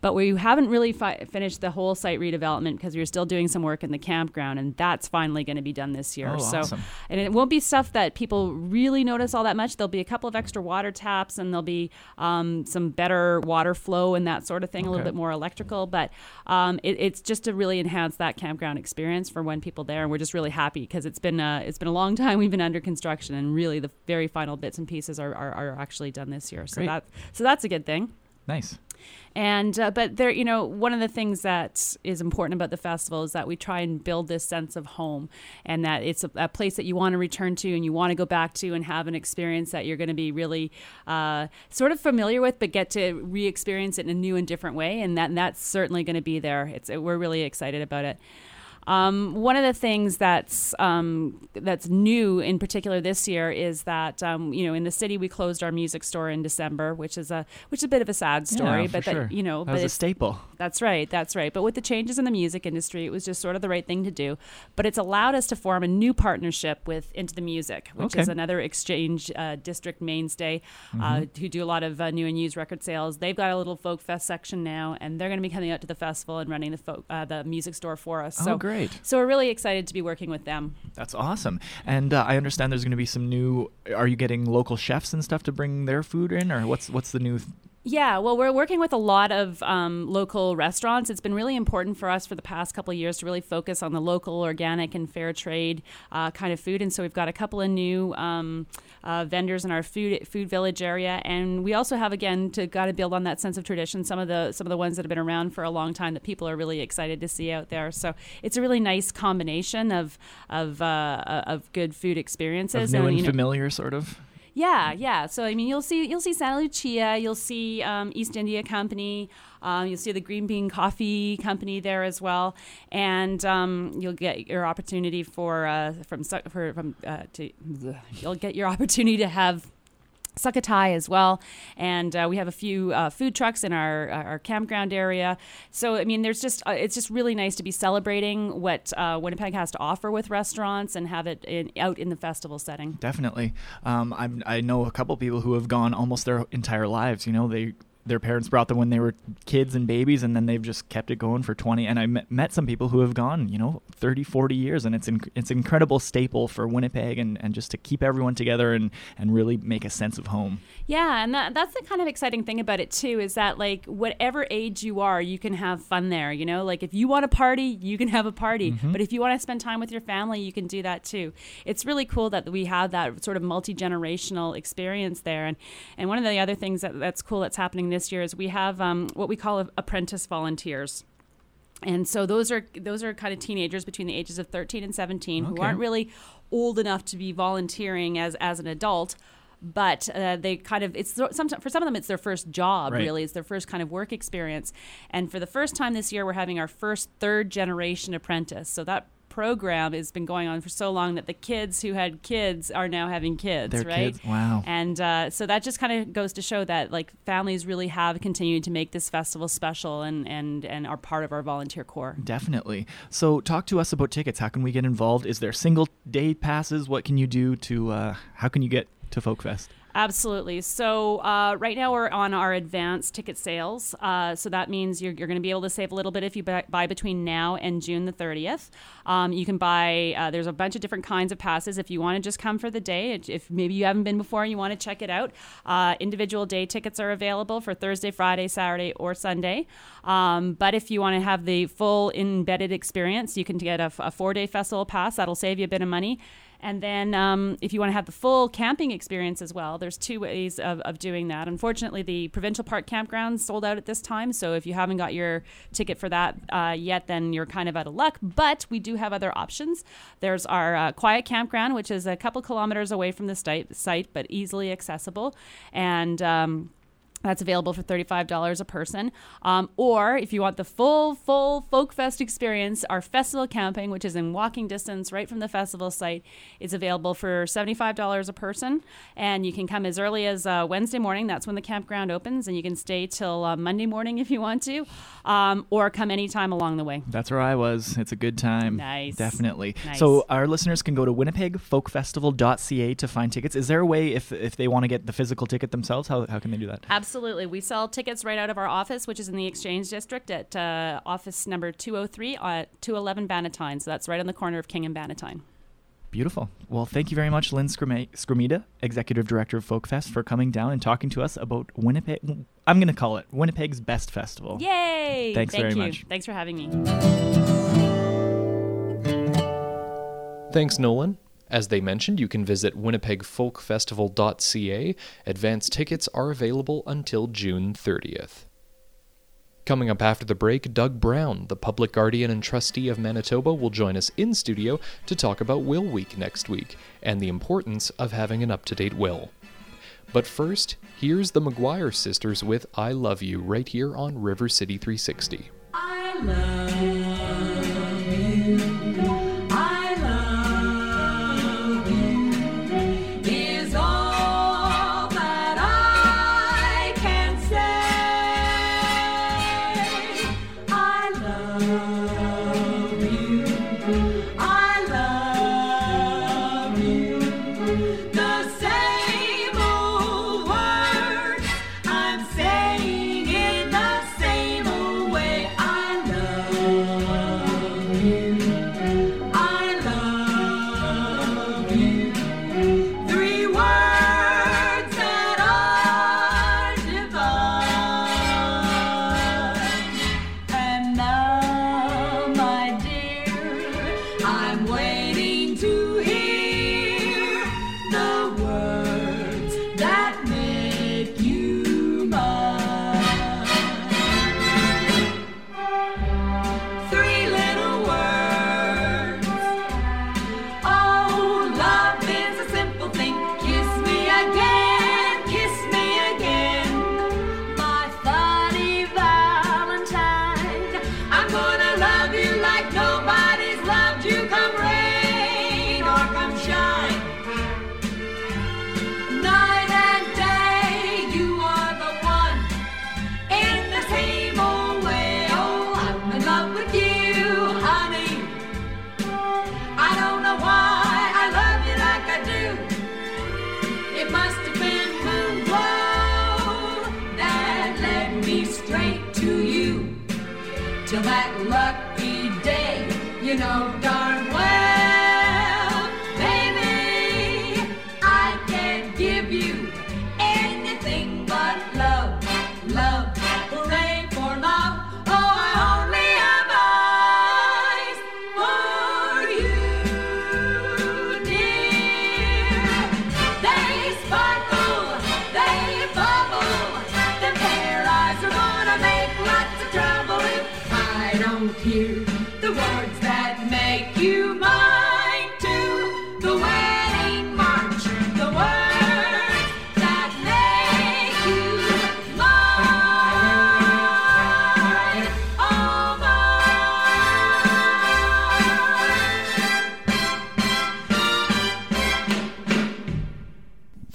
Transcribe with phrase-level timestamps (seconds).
[0.00, 3.62] But we haven't really fi- finished the whole site redevelopment because we're still doing some
[3.62, 6.34] work in the campground, and that's finally going to be done this year.
[6.34, 6.82] Oh, so, awesome.
[7.08, 9.76] and it won't be stuff that people really notice all that much.
[9.76, 13.74] There'll be a couple of extra water taps, and there'll be um, some better water
[13.74, 15.86] flow and that sort of thing, a little bit more electrical.
[15.86, 16.10] But
[16.46, 20.02] um, it, it's just to really enhance that campground experience for when people there.
[20.02, 22.50] And we're just really happy because it's been uh, it's been a long time we've
[22.50, 26.10] been under construction, and really the very final bits and pieces are, are, are actually
[26.10, 26.66] done this year.
[26.66, 26.86] So Great.
[26.86, 28.12] that so that's a good thing.
[28.48, 28.78] Nice.
[29.36, 32.76] And uh, but there, you know, one of the things that is important about the
[32.76, 35.28] festival is that we try and build this sense of home,
[35.64, 38.10] and that it's a, a place that you want to return to and you want
[38.10, 40.72] to go back to and have an experience that you're going to be really
[41.06, 44.74] uh, sort of familiar with, but get to re-experience it in a new and different
[44.74, 45.00] way.
[45.00, 46.66] And that and that's certainly going to be there.
[46.66, 48.18] It's we're really excited about it.
[48.88, 54.22] Um, one of the things that's um, that's new in particular this year is that
[54.22, 57.30] um, you know in the city we closed our music store in December, which is
[57.30, 59.28] a which is a bit of a sad story, yeah, but sure.
[59.30, 60.40] you know, that but was a staple.
[60.56, 61.52] that's right, that's right.
[61.52, 63.86] But with the changes in the music industry, it was just sort of the right
[63.86, 64.38] thing to do.
[64.74, 68.22] But it's allowed us to form a new partnership with Into the Music, which Okay.
[68.22, 70.62] is another exchange uh, district mainstay
[70.98, 73.18] uh, who do a lot of uh, new and used record sales.
[73.18, 75.82] They've got a little folk fest section now, and they're going to be coming out
[75.82, 78.38] to the festival and running the folk, uh, the music store for us.
[78.40, 78.77] Oh, So great.
[79.02, 80.74] So we're really excited to be working with them.
[80.94, 81.60] That's awesome.
[81.86, 83.70] And uh, I understand there's going to be some new.
[83.94, 87.12] Are you getting local chefs and stuff to bring their food in, or what's what's
[87.12, 87.40] the new?
[87.88, 91.08] Yeah, well, we're working with a lot of um, local restaurants.
[91.08, 93.82] It's been really important for us for the past couple of years to really focus
[93.82, 96.82] on the local, organic, and fair trade uh, kind of food.
[96.82, 98.66] And so we've got a couple of new um,
[99.04, 102.86] uh, vendors in our food food village area, and we also have again to got
[102.86, 104.04] to build on that sense of tradition.
[104.04, 106.12] Some of the some of the ones that have been around for a long time
[106.12, 107.90] that people are really excited to see out there.
[107.90, 110.18] So it's a really nice combination of
[110.50, 114.18] of uh, of good food experiences Of new and know, familiar, sort of.
[114.58, 115.26] Yeah, yeah.
[115.26, 119.30] So I mean, you'll see you'll see Santa Lucia, you'll see um, East India Company,
[119.62, 122.56] um, you'll see the Green Bean Coffee Company there as well,
[122.90, 127.52] and um, you'll get your opportunity for uh, from for, from uh, to
[128.20, 129.70] you'll get your opportunity to have
[130.38, 131.40] Sukhothai as well,
[131.76, 135.36] and uh, we have a few uh, food trucks in our our campground area.
[135.70, 139.18] So I mean, there's just uh, it's just really nice to be celebrating what uh,
[139.20, 142.92] Winnipeg has to offer with restaurants and have it in, out in the festival setting.
[142.92, 143.54] Definitely.
[143.84, 144.14] Um,
[144.46, 147.26] I know a couple people who have gone almost their entire lives.
[147.26, 147.74] You know, they
[148.08, 149.14] their parents brought them when they were
[149.46, 151.86] kids and babies, and then they've just kept it going for 20.
[151.86, 154.94] And I met, met some people who have gone, you know, 30, 40 years, and
[154.94, 158.72] it's inc- it's an incredible staple for Winnipeg and, and just to keep everyone together
[158.72, 160.60] and, and really make a sense of home.
[160.86, 163.84] Yeah, and that, that's the kind of exciting thing about it too is that like
[163.86, 166.32] whatever age you are, you can have fun there.
[166.32, 168.72] You know, like if you want to party, you can have a party.
[168.72, 168.92] Mm-hmm.
[168.92, 171.32] But if you want to spend time with your family, you can do that too.
[171.64, 175.46] It's really cool that we have that sort of multi generational experience there.
[175.46, 175.56] And
[175.96, 178.48] and one of the other things that, that's cool that's happening this year is we
[178.48, 181.04] have um, what we call apprentice volunteers.
[181.82, 184.94] And so those are those are kind of teenagers between the ages of 13 and
[184.94, 186.10] 17 who aren't really
[186.50, 189.14] old enough to be volunteering as as an adult,
[189.62, 192.92] but uh, they kind of it's some for some of them it's their first job
[192.92, 193.02] Right.
[193.02, 194.72] really it's their first kind of work experience.
[195.10, 198.68] And for the first time this year, we're having our first third generation apprentice.
[198.68, 199.06] So that
[199.38, 202.88] program has been going on for so long that the kids who had kids are
[202.88, 204.12] now having kids, Their right?
[204.12, 204.64] kids, wow.
[204.66, 208.20] And uh, so that just kind of goes to show that like families really have
[208.20, 212.16] continued to make this festival special and and and are part of our volunteer corps.
[212.24, 212.84] Definitely.
[213.10, 214.40] So, talk to us about tickets.
[214.40, 215.24] How can we get involved?
[215.24, 216.88] Is there single day passes?
[216.88, 217.92] What can you do to?
[217.92, 219.68] Uh, how can you get to Folkfest?
[219.98, 220.60] Absolutely.
[220.60, 223.96] So uh, right now we're on our advanced ticket sales.
[223.98, 226.22] Uh, so that means you're, you're going to be able to save a little bit
[226.22, 228.70] if you buy, between now and June the 30th.
[229.06, 230.14] Um, you can buy.
[230.16, 231.78] Uh, there's a bunch of different kinds of passes.
[231.78, 234.44] If you want to just come for the day, if- maybe you haven't been before
[234.44, 235.32] and you want to check it out,
[235.66, 239.66] uh, individual day tickets are available for Thursday, Friday, Saturday, or Sunday.
[240.04, 243.90] Um, but if you want to have the full embedded experience, you can get a,
[243.98, 245.16] a four day festival pass.
[245.16, 246.20] That'll save you a bit of money.
[246.60, 249.96] And then, um, if you want to have the full camping experience as well, there's
[249.96, 251.46] two ways of, of doing that.
[251.46, 254.32] Unfortunately, the provincial park campgrounds sold out at this time.
[254.32, 257.76] So if you haven't got your ticket for that uh, yet, then you're kind of
[257.76, 258.18] out of luck.
[258.20, 259.84] But we do have other options.
[260.20, 263.36] There's our uh, quiet campground, which is a couple kilometers away from the
[263.72, 265.36] site, but easily accessible.
[265.72, 266.70] And um,
[267.22, 269.12] that's available for $35 a person.
[269.42, 274.04] Um, or if you want the full, full Folk Fest experience, our festival camping, which
[274.04, 276.24] is in walking distance right from the festival site,
[276.60, 278.82] is available for $75 a person.
[279.16, 281.26] And you can come as early as uh, Wednesday morning.
[281.26, 282.46] That's when the campground opens.
[282.46, 284.86] And you can stay till uh, Monday morning if you want to,
[285.24, 287.02] um, or come anytime along the way.
[287.08, 287.96] That's where I was.
[287.98, 288.76] It's a good time.
[288.76, 289.16] Nice.
[289.16, 289.74] Definitely.
[289.84, 289.98] Nice.
[289.98, 293.56] So our listeners can go to winnipegfolkfestival.ca to find tickets.
[293.56, 296.26] Is there a way if if they want to get the physical ticket themselves, how,
[296.28, 296.84] how can they do that?
[296.88, 297.07] Absolutely.
[297.14, 300.54] We sell tickets right out of our office, which is in the Exchange District at
[300.54, 303.80] uh, office number 203 at 211 Bannatyne.
[303.80, 305.40] So that's right on the corner of King and Bannatyne.
[306.10, 306.48] Beautiful.
[306.68, 310.72] Well, thank you very much, Lynne Scrame- Skromeda, Executive Director of Folkfest, for coming down
[310.72, 312.20] and talking to us about Winnipeg.
[312.66, 314.56] I'm going to call it Winnipeg's best festival.
[314.60, 315.32] Yay!
[315.34, 315.82] Thanks Thank very you.
[315.82, 316.06] much.
[316.08, 316.68] Thanks for having me.
[320.52, 321.18] Thanks, Nolan.
[321.50, 324.96] As they mentioned, you can visit winnipegfolkfestival.ca.
[325.26, 328.44] Advance tickets are available until June 30th.
[329.64, 333.68] Coming up after the break, Doug Brown, the public guardian and trustee of Manitoba, will
[333.68, 338.12] join us in studio to talk about Will Week next week and the importance of
[338.12, 339.30] having an up to date will.
[340.10, 344.78] But first, here's the McGuire sisters with I Love You right here on River City
[344.78, 345.50] 360.
[345.74, 347.07] I love you.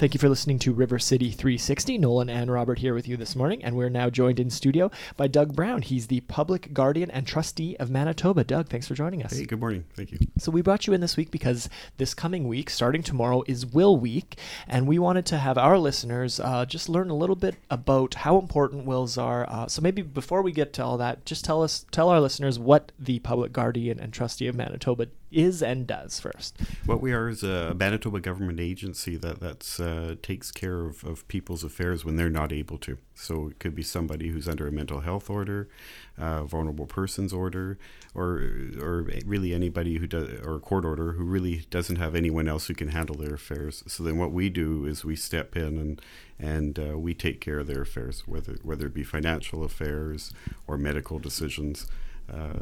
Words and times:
Thank 0.03 0.13
you 0.13 0.19
for 0.19 0.27
listening 0.27 0.59
to 0.59 0.73
River 0.73 0.99
City 0.99 1.31
360. 1.31 1.97
Nolan 1.97 2.29
and 2.29 2.51
Robert 2.51 2.79
here 2.79 2.93
with 2.93 3.07
you 3.07 3.15
this 3.15 3.37
morning, 3.37 3.63
and 3.63 3.73
we're 3.73 3.87
now 3.87 4.09
joined 4.09 4.37
in 4.37 4.49
studio 4.49 4.91
by 5.15 5.27
Doug 5.27 5.55
Brown. 5.55 5.81
He's 5.81 6.07
the 6.07 6.19
public 6.19 6.73
guardian 6.73 7.09
and 7.09 7.25
trustee 7.25 7.77
of 7.77 7.89
Manitoba. 7.89 8.43
Doug, 8.43 8.67
thanks 8.67 8.85
for 8.85 8.95
joining 8.95 9.23
us. 9.23 9.31
Hey, 9.31 9.45
good 9.45 9.61
morning. 9.61 9.85
Thank 9.95 10.11
you. 10.11 10.17
So 10.37 10.51
we 10.51 10.61
brought 10.61 10.87
you 10.87 10.91
in 10.91 10.99
this 10.99 11.15
week 11.15 11.31
because 11.31 11.69
this 11.95 12.13
coming 12.13 12.49
week, 12.49 12.69
starting 12.69 13.01
tomorrow, 13.01 13.45
is 13.47 13.65
Will 13.65 13.95
Week, 13.95 14.37
and 14.67 14.87
we 14.87 14.99
wanted 14.99 15.25
to 15.27 15.37
have 15.37 15.57
our 15.57 15.77
listeners 15.77 16.37
uh, 16.37 16.65
just 16.65 16.89
learn 16.89 17.09
a 17.09 17.15
little 17.15 17.37
bit 17.37 17.55
about 17.69 18.15
how 18.15 18.37
important 18.37 18.85
wills 18.85 19.17
are. 19.17 19.49
Uh, 19.49 19.67
so 19.67 19.81
maybe 19.81 20.01
before 20.01 20.41
we 20.41 20.51
get 20.51 20.73
to 20.73 20.83
all 20.83 20.97
that, 20.97 21.23
just 21.23 21.45
tell 21.45 21.63
us, 21.63 21.85
tell 21.91 22.09
our 22.09 22.19
listeners 22.19 22.59
what 22.59 22.91
the 22.99 23.19
public 23.19 23.53
guardian 23.53 24.01
and 24.01 24.11
trustee 24.11 24.47
of 24.47 24.55
Manitoba 24.55 25.07
is 25.33 25.61
and 25.63 25.87
does 25.87 26.19
first. 26.19 26.57
What 26.85 27.01
we 27.01 27.11
are 27.11 27.29
is 27.29 27.43
a 27.43 27.73
Manitoba 27.73 28.19
government 28.19 28.59
agency 28.59 29.17
that 29.17 29.39
that's 29.39 29.79
uh, 29.79 30.15
takes 30.21 30.51
care 30.51 30.85
of, 30.85 31.03
of 31.03 31.27
people's 31.27 31.63
affairs 31.63 32.05
when 32.05 32.15
they're 32.15 32.29
not 32.29 32.53
able 32.53 32.77
to. 32.79 32.97
So 33.15 33.47
it 33.47 33.59
could 33.59 33.75
be 33.75 33.83
somebody 33.83 34.29
who's 34.29 34.47
under 34.47 34.67
a 34.67 34.71
mental 34.71 35.01
health 35.01 35.29
order, 35.29 35.69
uh, 36.17 36.43
vulnerable 36.43 36.85
persons 36.85 37.33
order, 37.33 37.77
or 38.15 38.41
or 38.79 39.07
really 39.25 39.53
anybody 39.53 39.97
who 39.97 40.07
does 40.07 40.29
or 40.41 40.55
a 40.55 40.59
court 40.59 40.85
order 40.85 41.13
who 41.13 41.23
really 41.23 41.65
doesn't 41.69 41.97
have 41.97 42.15
anyone 42.15 42.47
else 42.47 42.67
who 42.67 42.73
can 42.73 42.89
handle 42.89 43.15
their 43.15 43.35
affairs. 43.35 43.83
So 43.87 44.03
then 44.03 44.17
what 44.17 44.31
we 44.31 44.49
do 44.49 44.85
is 44.85 45.05
we 45.05 45.15
step 45.15 45.55
in 45.55 45.77
and 45.77 46.01
and 46.39 46.79
uh, 46.79 46.97
we 46.97 47.13
take 47.13 47.39
care 47.39 47.59
of 47.59 47.67
their 47.67 47.81
affairs, 47.81 48.23
whether 48.25 48.57
whether 48.63 48.87
it 48.87 48.93
be 48.93 49.03
financial 49.03 49.63
affairs 49.63 50.31
or 50.67 50.77
medical 50.77 51.19
decisions. 51.19 51.87
Uh, 52.31 52.59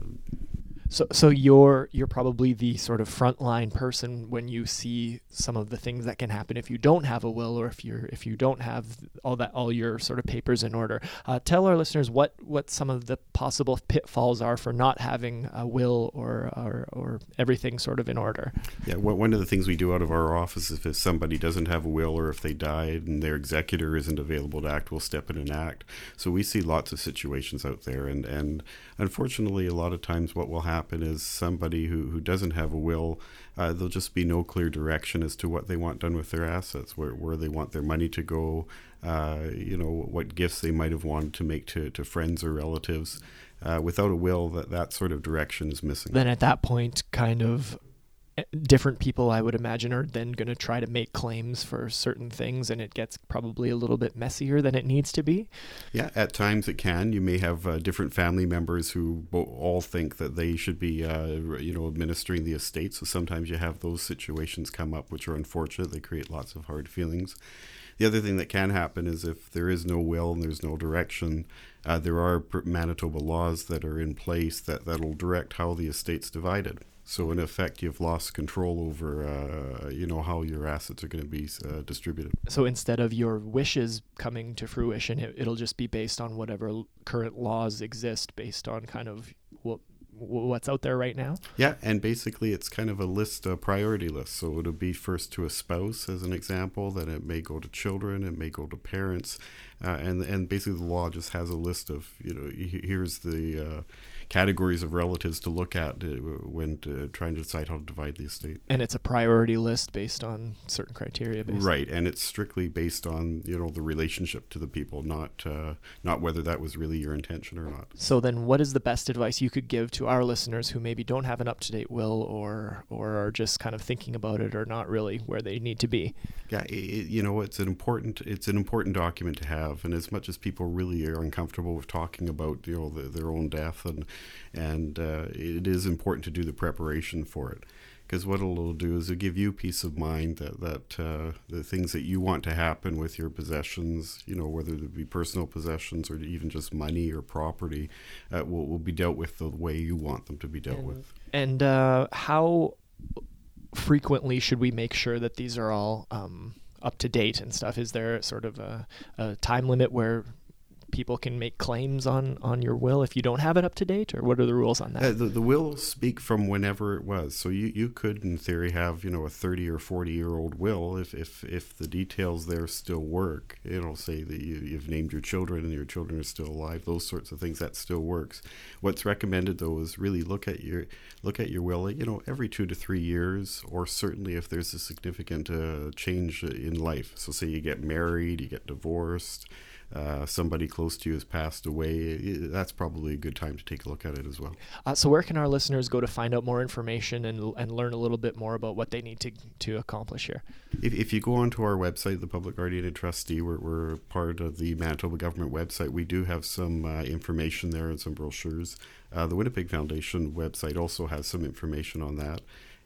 So, 0.92 1.08
so 1.14 1.30
you're 1.30 1.88
you're 1.94 2.06
probably 2.06 2.52
the 2.52 2.76
sort 2.76 3.00
of 3.00 3.08
frontline 3.08 3.74
person 3.74 4.30
when 4.30 4.50
you 4.50 4.66
see 4.66 5.22
some 5.30 5.56
of 5.56 5.70
the 5.70 5.78
things 5.78 6.04
that 6.04 6.18
can 6.18 6.30
happen 6.30 6.58
if 6.58 6.70
you 6.70 6.78
don't 6.78 7.06
have 7.06 7.24
a 7.24 7.32
will 7.32 7.58
or 7.58 7.68
if 7.68 7.86
you're 7.86 8.08
if 8.08 8.26
you 8.26 8.36
don't 8.36 8.62
have 8.62 8.98
all 9.24 9.38
that 9.38 9.54
all 9.54 9.72
your 9.72 9.98
sort 10.00 10.20
of 10.20 10.26
papers 10.26 10.64
in 10.64 10.76
order. 10.76 11.02
Uh, 11.26 11.40
tell 11.46 11.66
our 11.66 11.78
listeners 11.78 12.12
what 12.12 12.36
what 12.44 12.70
some 12.70 12.90
of 12.90 13.06
the 13.06 13.16
possible 13.32 13.80
pitfalls 13.88 14.42
are 14.42 14.58
for 14.58 14.74
not 14.74 15.00
having 15.00 15.50
a 15.54 15.66
will 15.66 16.12
or 16.14 16.52
or, 16.58 16.90
or 16.92 17.22
everything 17.40 17.80
sort 17.80 18.02
of 18.02 18.10
in 18.10 18.18
order. 18.18 18.52
Yeah, 18.86 18.96
one 18.96 19.18
one 19.18 19.34
of 19.34 19.40
the 19.40 19.46
things 19.46 19.70
we 19.70 19.78
do 19.78 19.94
out 19.94 20.02
of 20.02 20.12
our 20.12 20.36
office 20.36 20.70
is 20.70 20.86
if 20.86 20.98
somebody 20.98 21.38
doesn't 21.38 21.70
have 21.70 21.86
a 21.86 21.90
will 21.90 22.20
or 22.20 22.28
if 22.28 22.42
they 22.42 22.54
died 22.54 23.08
and 23.08 23.24
their 23.24 23.36
executor 23.36 23.96
isn't 23.96 24.20
available 24.20 24.62
to 24.64 24.68
act, 24.68 24.92
we'll 24.92 25.00
step 25.00 25.30
in 25.30 25.38
and 25.38 25.52
act. 25.52 25.86
So 26.18 26.30
we 26.32 26.44
see 26.44 26.60
lots 26.60 26.92
of 26.92 27.00
situations 27.00 27.64
out 27.64 27.84
there, 27.84 28.08
and, 28.08 28.26
and 28.26 28.62
unfortunately, 28.98 29.68
a 29.68 29.74
lot 29.74 29.94
of 29.94 30.02
times 30.02 30.36
what 30.36 30.50
will 30.50 30.62
happen 30.62 30.81
is 30.92 31.22
somebody 31.22 31.88
who, 31.88 32.10
who 32.10 32.20
doesn't 32.20 32.52
have 32.52 32.74
a 32.74 32.78
will, 32.78 33.20
uh, 33.58 33.74
there'll 33.74 33.90
just 33.90 34.14
be 34.14 34.24
no 34.24 34.44
clear 34.44 34.70
direction 34.70 35.24
as 35.24 35.36
to 35.38 35.50
what 35.50 35.68
they 35.68 35.76
want 35.76 36.00
done 36.00 36.16
with 36.16 36.32
their 36.32 36.46
assets, 36.46 36.98
where, 36.98 37.12
where 37.12 37.38
they 37.38 37.50
want 37.50 37.72
their 37.72 37.82
money 37.82 38.10
to 38.10 38.22
go, 38.22 38.66
uh, 39.04 39.40
you 39.54 39.78
know, 39.78 40.08
what 40.10 40.36
gifts 40.36 40.62
they 40.62 40.72
might 40.72 40.92
have 40.92 41.04
wanted 41.04 41.34
to 41.34 41.44
make 41.44 41.66
to, 41.68 41.90
to 41.90 42.04
friends 42.04 42.44
or 42.44 42.54
relatives. 42.54 43.22
Uh, 43.64 43.80
without 43.82 44.10
a 44.10 44.16
will, 44.16 44.50
that, 44.50 44.72
that 44.72 44.92
sort 44.92 45.12
of 45.12 45.22
direction 45.22 45.72
is 45.72 45.84
missing. 45.84 46.14
Then 46.14 46.28
at 46.28 46.40
that 46.40 46.64
point, 46.64 47.04
kind 47.12 47.44
of 47.44 47.78
different 48.64 49.00
people 49.00 49.30
I 49.30 49.42
would 49.42 49.56
imagine 49.56 49.94
are 49.94 50.06
then 50.06 50.32
going 50.32 50.48
to 50.48 50.56
try 50.56 50.80
to 50.80 50.88
make 50.88 51.14
claims 51.14 51.64
for 51.64 51.90
certain 51.90 52.30
things 52.30 52.70
and 52.70 52.82
it 52.82 52.94
gets 52.94 53.18
probably 53.18 53.70
a 53.70 53.76
little 53.76 53.98
bit 53.98 54.16
messier 54.16 54.62
than 54.62 54.76
it 54.76 54.86
needs 54.86 55.12
to 55.14 55.24
be. 55.24 55.50
Yeah, 55.92 56.10
at 56.16 56.34
times 56.34 56.68
it 56.68 56.78
can. 56.78 57.14
You 57.14 57.22
may 57.22 57.38
have 57.38 57.68
uh, 57.68 57.80
different 57.80 58.14
family 58.14 58.46
members 58.46 58.92
who 58.92 59.26
all 59.32 59.82
think 59.82 60.18
that 60.18 60.36
they 60.36 60.56
should 60.56 60.80
be, 60.80 61.04
uh, 61.04 61.26
you 61.60 61.74
know, 61.74 61.88
administering 61.88 62.44
the 62.44 62.54
estate. 62.54 62.94
So 62.94 63.06
sometimes 63.06 63.50
you 63.50 63.58
have 63.58 63.80
those 63.80 64.02
situations 64.02 64.70
come 64.70 64.94
up, 64.94 65.12
which 65.12 65.28
are 65.28 65.36
unfortunate. 65.36 65.92
They 65.92 66.00
create 66.00 66.30
lots 66.30 66.56
of 66.56 66.66
hard 66.66 66.90
feelings. 66.90 67.36
The 67.98 68.08
other 68.08 68.20
thing 68.20 68.38
that 68.38 68.50
can 68.50 68.72
happen 68.72 69.06
is 69.06 69.24
if 69.24 69.52
there 69.52 69.70
is 69.70 69.86
no 69.86 70.00
will 70.00 70.34
and 70.34 70.42
there's 70.42 70.64
no 70.64 70.76
direction, 70.76 71.46
uh, 71.86 72.00
there 72.00 72.20
are 72.20 72.44
Manitoba 72.64 73.20
laws 73.20 73.66
that 73.66 73.86
are 73.86 74.00
in 74.00 74.16
place 74.16 74.60
that 74.62 74.86
that'll 74.86 75.14
direct 75.14 75.54
how 75.54 75.74
the 75.74 75.88
estate's 75.88 76.30
divided. 76.30 76.80
So 77.12 77.30
in 77.30 77.40
effect, 77.40 77.84
you've 77.84 78.00
lost 78.00 78.34
control 78.34 78.80
over, 78.80 79.28
uh, 79.28 79.90
you 79.90 80.08
know, 80.08 80.22
how 80.22 80.44
your 80.44 80.66
assets 80.66 81.04
are 81.04 81.10
going 81.10 81.22
to 81.22 81.30
be 81.30 81.50
uh, 81.68 81.82
distributed. 81.82 82.32
So 82.48 82.64
instead 82.64 83.02
of 83.02 83.12
your 83.12 83.38
wishes 83.38 84.02
coming 84.18 84.56
to 84.56 84.66
fruition, 84.66 85.20
it, 85.20 85.36
it'll 85.38 85.56
just 85.56 85.76
be 85.76 85.88
based 85.88 86.22
on 86.22 86.38
whatever 86.38 86.84
current 87.04 87.38
laws 87.38 87.82
exist, 87.82 88.34
based 88.38 88.70
on 88.70 88.86
kind 88.86 89.10
of 89.10 89.34
what 89.62 89.82
what's 90.14 90.70
out 90.70 90.84
there 90.84 90.98
right 90.98 91.18
now. 91.18 91.36
Yeah, 91.58 91.76
and 91.82 92.00
basically 92.02 92.54
it's 92.54 92.70
kind 92.70 92.90
of 92.90 93.00
a 93.00 93.06
list, 93.06 93.46
a 93.46 93.58
priority 93.58 94.08
list. 94.08 94.36
So 94.36 94.60
it'll 94.60 94.72
be 94.72 94.94
first 94.94 95.34
to 95.34 95.44
a 95.44 95.50
spouse, 95.50 96.08
as 96.08 96.24
an 96.24 96.32
example. 96.32 96.92
Then 96.92 97.10
it 97.10 97.26
may 97.26 97.42
go 97.42 97.60
to 97.60 97.68
children. 97.68 98.24
It 98.24 98.38
may 98.38 98.50
go 98.50 98.68
to 98.68 98.78
parents, 98.78 99.38
uh, 99.84 99.98
and 100.00 100.22
and 100.22 100.50
basically 100.50 100.80
the 100.80 100.86
law 100.86 101.10
just 101.10 101.34
has 101.34 101.50
a 101.50 101.58
list 101.58 101.90
of 101.90 102.10
you 102.24 102.34
know 102.34 102.52
here's 102.54 103.20
the 103.20 103.60
uh, 103.60 103.82
categories 104.32 104.82
of 104.82 104.94
relatives 104.94 105.42
to 105.42 105.50
look 105.50 105.76
at 105.76 106.02
uh, 106.04 106.08
when 106.48 106.80
uh 106.88 107.08
trying 107.12 107.36
to 107.36 107.42
decide 107.42 107.68
how 107.68 107.78
to 107.78 107.84
divide 107.84 108.16
the 108.16 108.24
estate. 108.24 108.62
And 108.70 108.82
it's 108.82 108.96
a 108.96 109.00
priority 109.00 109.58
list 109.58 109.92
based 109.92 110.24
on 110.24 110.56
certain 110.68 110.94
criteria. 110.94 111.44
Based. 111.44 111.62
Right, 111.62 111.90
and 111.90 112.08
it's 112.08 112.22
strictly 112.22 112.70
based 112.70 113.06
on 113.06 113.42
you 113.46 113.60
know 113.60 113.70
the 113.70 113.82
relationship 113.82 114.50
to 114.52 114.60
the 114.60 114.68
people, 114.68 115.04
not 115.04 115.44
uh, 115.46 115.74
not 116.02 116.22
whether 116.22 116.42
that 116.44 116.62
was 116.62 116.78
really 116.78 116.98
your 116.98 117.14
intention 117.14 117.58
or 117.58 117.70
not. 117.70 117.88
So 117.96 118.22
then, 118.22 118.46
what 118.46 118.62
is 118.62 118.72
the 118.72 118.80
best 118.80 119.10
advice 119.10 119.42
you 119.42 119.50
could 119.50 119.68
give 119.68 119.92
to 119.92 120.08
our 120.08 120.24
listeners 120.24 120.70
who 120.70 120.80
maybe 120.80 121.04
don't 121.04 121.26
have 121.26 121.42
an 121.42 121.50
up-to-date 121.50 121.92
will, 121.92 122.22
or 122.22 122.86
or 122.90 123.18
are 123.18 123.32
just 123.32 123.60
kind 123.60 123.76
of 123.76 123.82
thinking 123.82 124.16
about 124.16 124.40
it, 124.40 124.56
or 124.56 124.66
not 124.66 124.88
really 124.88 125.18
where 125.26 125.42
they 125.42 125.60
need 125.60 125.80
to 125.80 125.90
be? 125.90 126.14
Yeah, 126.50 126.60
i 126.60 126.74
i 126.74 127.02
you 127.16 127.22
know, 127.22 127.42
it's 127.42 127.60
an 127.60 127.68
important 127.68 128.22
it's 128.22 128.48
an 128.48 128.56
important 128.56 128.96
document 128.96 129.38
to 129.40 129.48
have, 129.48 129.71
and 129.84 129.94
as 129.94 130.12
much 130.12 130.30
as 130.30 130.38
people 130.38 130.66
really 130.68 131.06
are 131.08 131.22
uncomfortable 131.22 131.76
with 131.76 131.88
talking 131.88 132.30
about 132.30 132.68
you 132.68 132.76
know 132.78 132.90
the, 132.90 133.04
their 133.04 133.30
own 133.30 133.50
death, 133.50 133.86
and 133.86 134.06
and 134.54 135.00
uh, 135.00 135.26
it 135.30 135.68
is 135.68 135.86
important 135.86 136.24
to 136.26 136.32
do 136.32 136.44
the 136.44 136.54
preparation 136.54 137.24
for 137.24 137.52
it, 137.52 137.64
because 138.06 138.26
what 138.26 138.42
it'll 138.42 138.74
do 138.74 138.98
is 138.98 139.10
it'll 139.10 139.20
give 139.20 139.38
you 139.38 139.52
peace 139.52 139.84
of 139.84 139.98
mind 139.98 140.38
that 140.38 140.60
that 140.60 141.00
uh, 141.00 141.32
the 141.50 141.64
things 141.64 141.92
that 141.92 142.02
you 142.02 142.20
want 142.20 142.44
to 142.44 142.54
happen 142.54 142.98
with 142.98 143.18
your 143.18 143.30
possessions, 143.30 144.24
you 144.26 144.36
know, 144.36 144.48
whether 144.48 144.72
they 144.76 144.88
be 144.88 145.06
personal 145.06 145.48
possessions 145.48 146.10
or 146.10 146.18
even 146.18 146.50
just 146.50 146.74
money 146.74 147.12
or 147.12 147.22
property, 147.22 147.90
uh, 148.32 148.44
will 148.46 148.68
will 148.68 148.80
be 148.80 148.92
dealt 148.92 149.18
with 149.18 149.38
the 149.38 149.50
way 149.50 149.78
you 149.78 149.96
want 149.96 150.26
them 150.26 150.38
to 150.38 150.48
be 150.48 150.60
dealt 150.60 150.84
with. 150.84 151.14
And 151.34 151.64
uh, 151.64 152.08
how 152.12 152.76
frequently 153.74 154.40
should 154.40 154.60
we 154.60 154.72
make 154.72 154.94
sure 154.94 155.18
that 155.18 155.38
these 155.38 155.58
are 155.58 155.72
all 155.72 156.06
um, 156.12 156.56
up 156.82 156.98
to 157.00 157.10
date 157.10 157.40
and 157.42 157.54
stuff? 157.54 157.78
Is 157.78 157.92
there 157.92 158.22
sort 158.22 158.46
of 158.46 158.60
a, 158.60 158.88
a 159.18 159.36
time 159.38 159.68
limit 159.68 159.92
where 159.92 160.26
people 160.92 161.18
can 161.18 161.40
make 161.40 161.58
claims 161.58 162.06
on, 162.06 162.38
on 162.42 162.62
your 162.62 162.76
will 162.76 163.02
if 163.04 163.16
you 163.16 163.22
don't 163.22 163.40
have 163.40 163.58
it 163.58 163.66
up 163.66 163.76
to 163.76 163.86
date, 163.86 164.14
or 164.14 164.22
what 164.22 164.40
are 164.40 164.46
the 164.46 164.54
rules 164.54 164.82
on 164.82 164.94
that? 164.94 165.04
Uh, 165.04 165.12
the, 165.12 165.26
the 165.26 165.42
will 165.42 165.78
speak 165.78 166.20
from 166.20 166.48
whenever 166.48 166.96
it 166.96 167.04
was. 167.04 167.36
So 167.36 167.50
you, 167.50 167.68
you 167.68 167.90
could, 167.90 168.24
in 168.24 168.38
theory, 168.38 168.72
have 168.72 169.04
you 169.04 169.10
know 169.10 169.26
a 169.26 169.30
thirty 169.30 169.70
or 169.70 169.80
forty 169.80 170.12
year 170.12 170.38
old 170.38 170.56
will 170.56 170.98
if, 170.98 171.14
if 171.14 171.44
if 171.44 171.78
the 171.78 171.88
details 171.88 172.46
there 172.46 172.68
still 172.68 173.00
work. 173.00 173.60
It'll 173.64 173.96
say 173.96 174.24
that 174.24 174.42
you, 174.42 174.56
you've 174.56 174.90
named 174.90 175.12
your 175.12 175.22
children 175.22 175.64
and 175.64 175.74
your 175.74 175.86
children 175.86 176.20
are 176.20 176.24
still 176.24 176.48
alive. 176.48 176.86
Those 176.86 177.06
sorts 177.06 177.32
of 177.32 177.40
things 177.40 177.60
that 177.60 177.76
still 177.76 178.02
works. 178.02 178.42
What's 178.82 179.06
recommended 179.06 179.58
though 179.58 179.80
is 179.80 179.98
really 179.98 180.22
look 180.22 180.48
at 180.48 180.64
your 180.64 180.86
look 181.24 181.40
at 181.40 181.50
your 181.50 181.62
will. 181.62 181.90
You 181.90 182.06
know 182.06 182.22
every 182.28 182.50
two 182.50 182.66
to 182.66 182.76
three 182.76 183.02
years, 183.02 183.64
or 183.70 183.86
certainly 183.86 184.36
if 184.36 184.50
there's 184.50 184.74
a 184.74 184.80
significant 184.80 185.50
uh, 185.50 185.92
change 185.96 186.44
in 186.44 186.76
life. 186.76 187.14
So 187.16 187.32
say 187.32 187.48
you 187.48 187.62
get 187.62 187.84
married, 187.84 188.42
you 188.42 188.48
get 188.48 188.68
divorced. 188.68 189.48
Uh, 189.94 190.26
somebody 190.26 190.68
close 190.68 190.98
to 190.98 191.10
you 191.10 191.14
has 191.14 191.24
passed 191.24 191.66
away, 191.66 192.18
that's 192.18 192.72
probably 192.72 193.14
a 193.14 193.18
good 193.18 193.36
time 193.36 193.58
to 193.58 193.66
take 193.66 193.86
a 193.86 193.90
look 193.90 194.06
at 194.06 194.18
it 194.18 194.26
as 194.26 194.40
well. 194.40 194.56
Uh, 194.86 194.96
so 194.96 195.10
where 195.10 195.22
can 195.22 195.38
our 195.38 195.48
listeners 195.48 195.90
go 195.90 196.00
to 196.00 196.08
find 196.08 196.34
out 196.34 196.46
more 196.46 196.62
information 196.62 197.26
and 197.26 197.54
and 197.58 197.72
learn 197.72 197.94
a 197.94 197.98
little 197.98 198.18
bit 198.18 198.38
more 198.38 198.56
about 198.56 198.76
what 198.76 198.92
they 198.92 199.02
need 199.02 199.20
to 199.20 199.32
to 199.60 199.78
accomplish 199.78 200.28
here? 200.28 200.44
If, 200.82 200.94
if 200.94 201.14
you 201.14 201.20
go 201.20 201.36
onto 201.36 201.64
our 201.64 201.76
website, 201.76 202.22
the 202.22 202.28
Public 202.28 202.56
Guardian 202.56 202.86
and 202.86 202.96
Trustee, 202.96 203.42
we're, 203.42 203.60
we're 203.60 203.98
part 204.10 204.40
of 204.40 204.58
the 204.58 204.76
Manitoba 204.76 205.18
government 205.18 205.52
website. 205.52 205.90
We 205.90 206.06
do 206.06 206.26
have 206.26 206.46
some 206.46 206.86
uh, 206.86 207.04
information 207.04 207.72
there 207.72 207.90
and 207.90 208.00
some 208.00 208.14
brochures. 208.14 208.78
Uh, 209.14 209.28
the 209.28 209.36
Winnipeg 209.36 209.70
Foundation 209.70 210.32
website 210.32 210.78
also 210.78 211.08
has 211.08 211.28
some 211.28 211.44
information 211.44 212.02
on 212.02 212.16
that. 212.16 212.42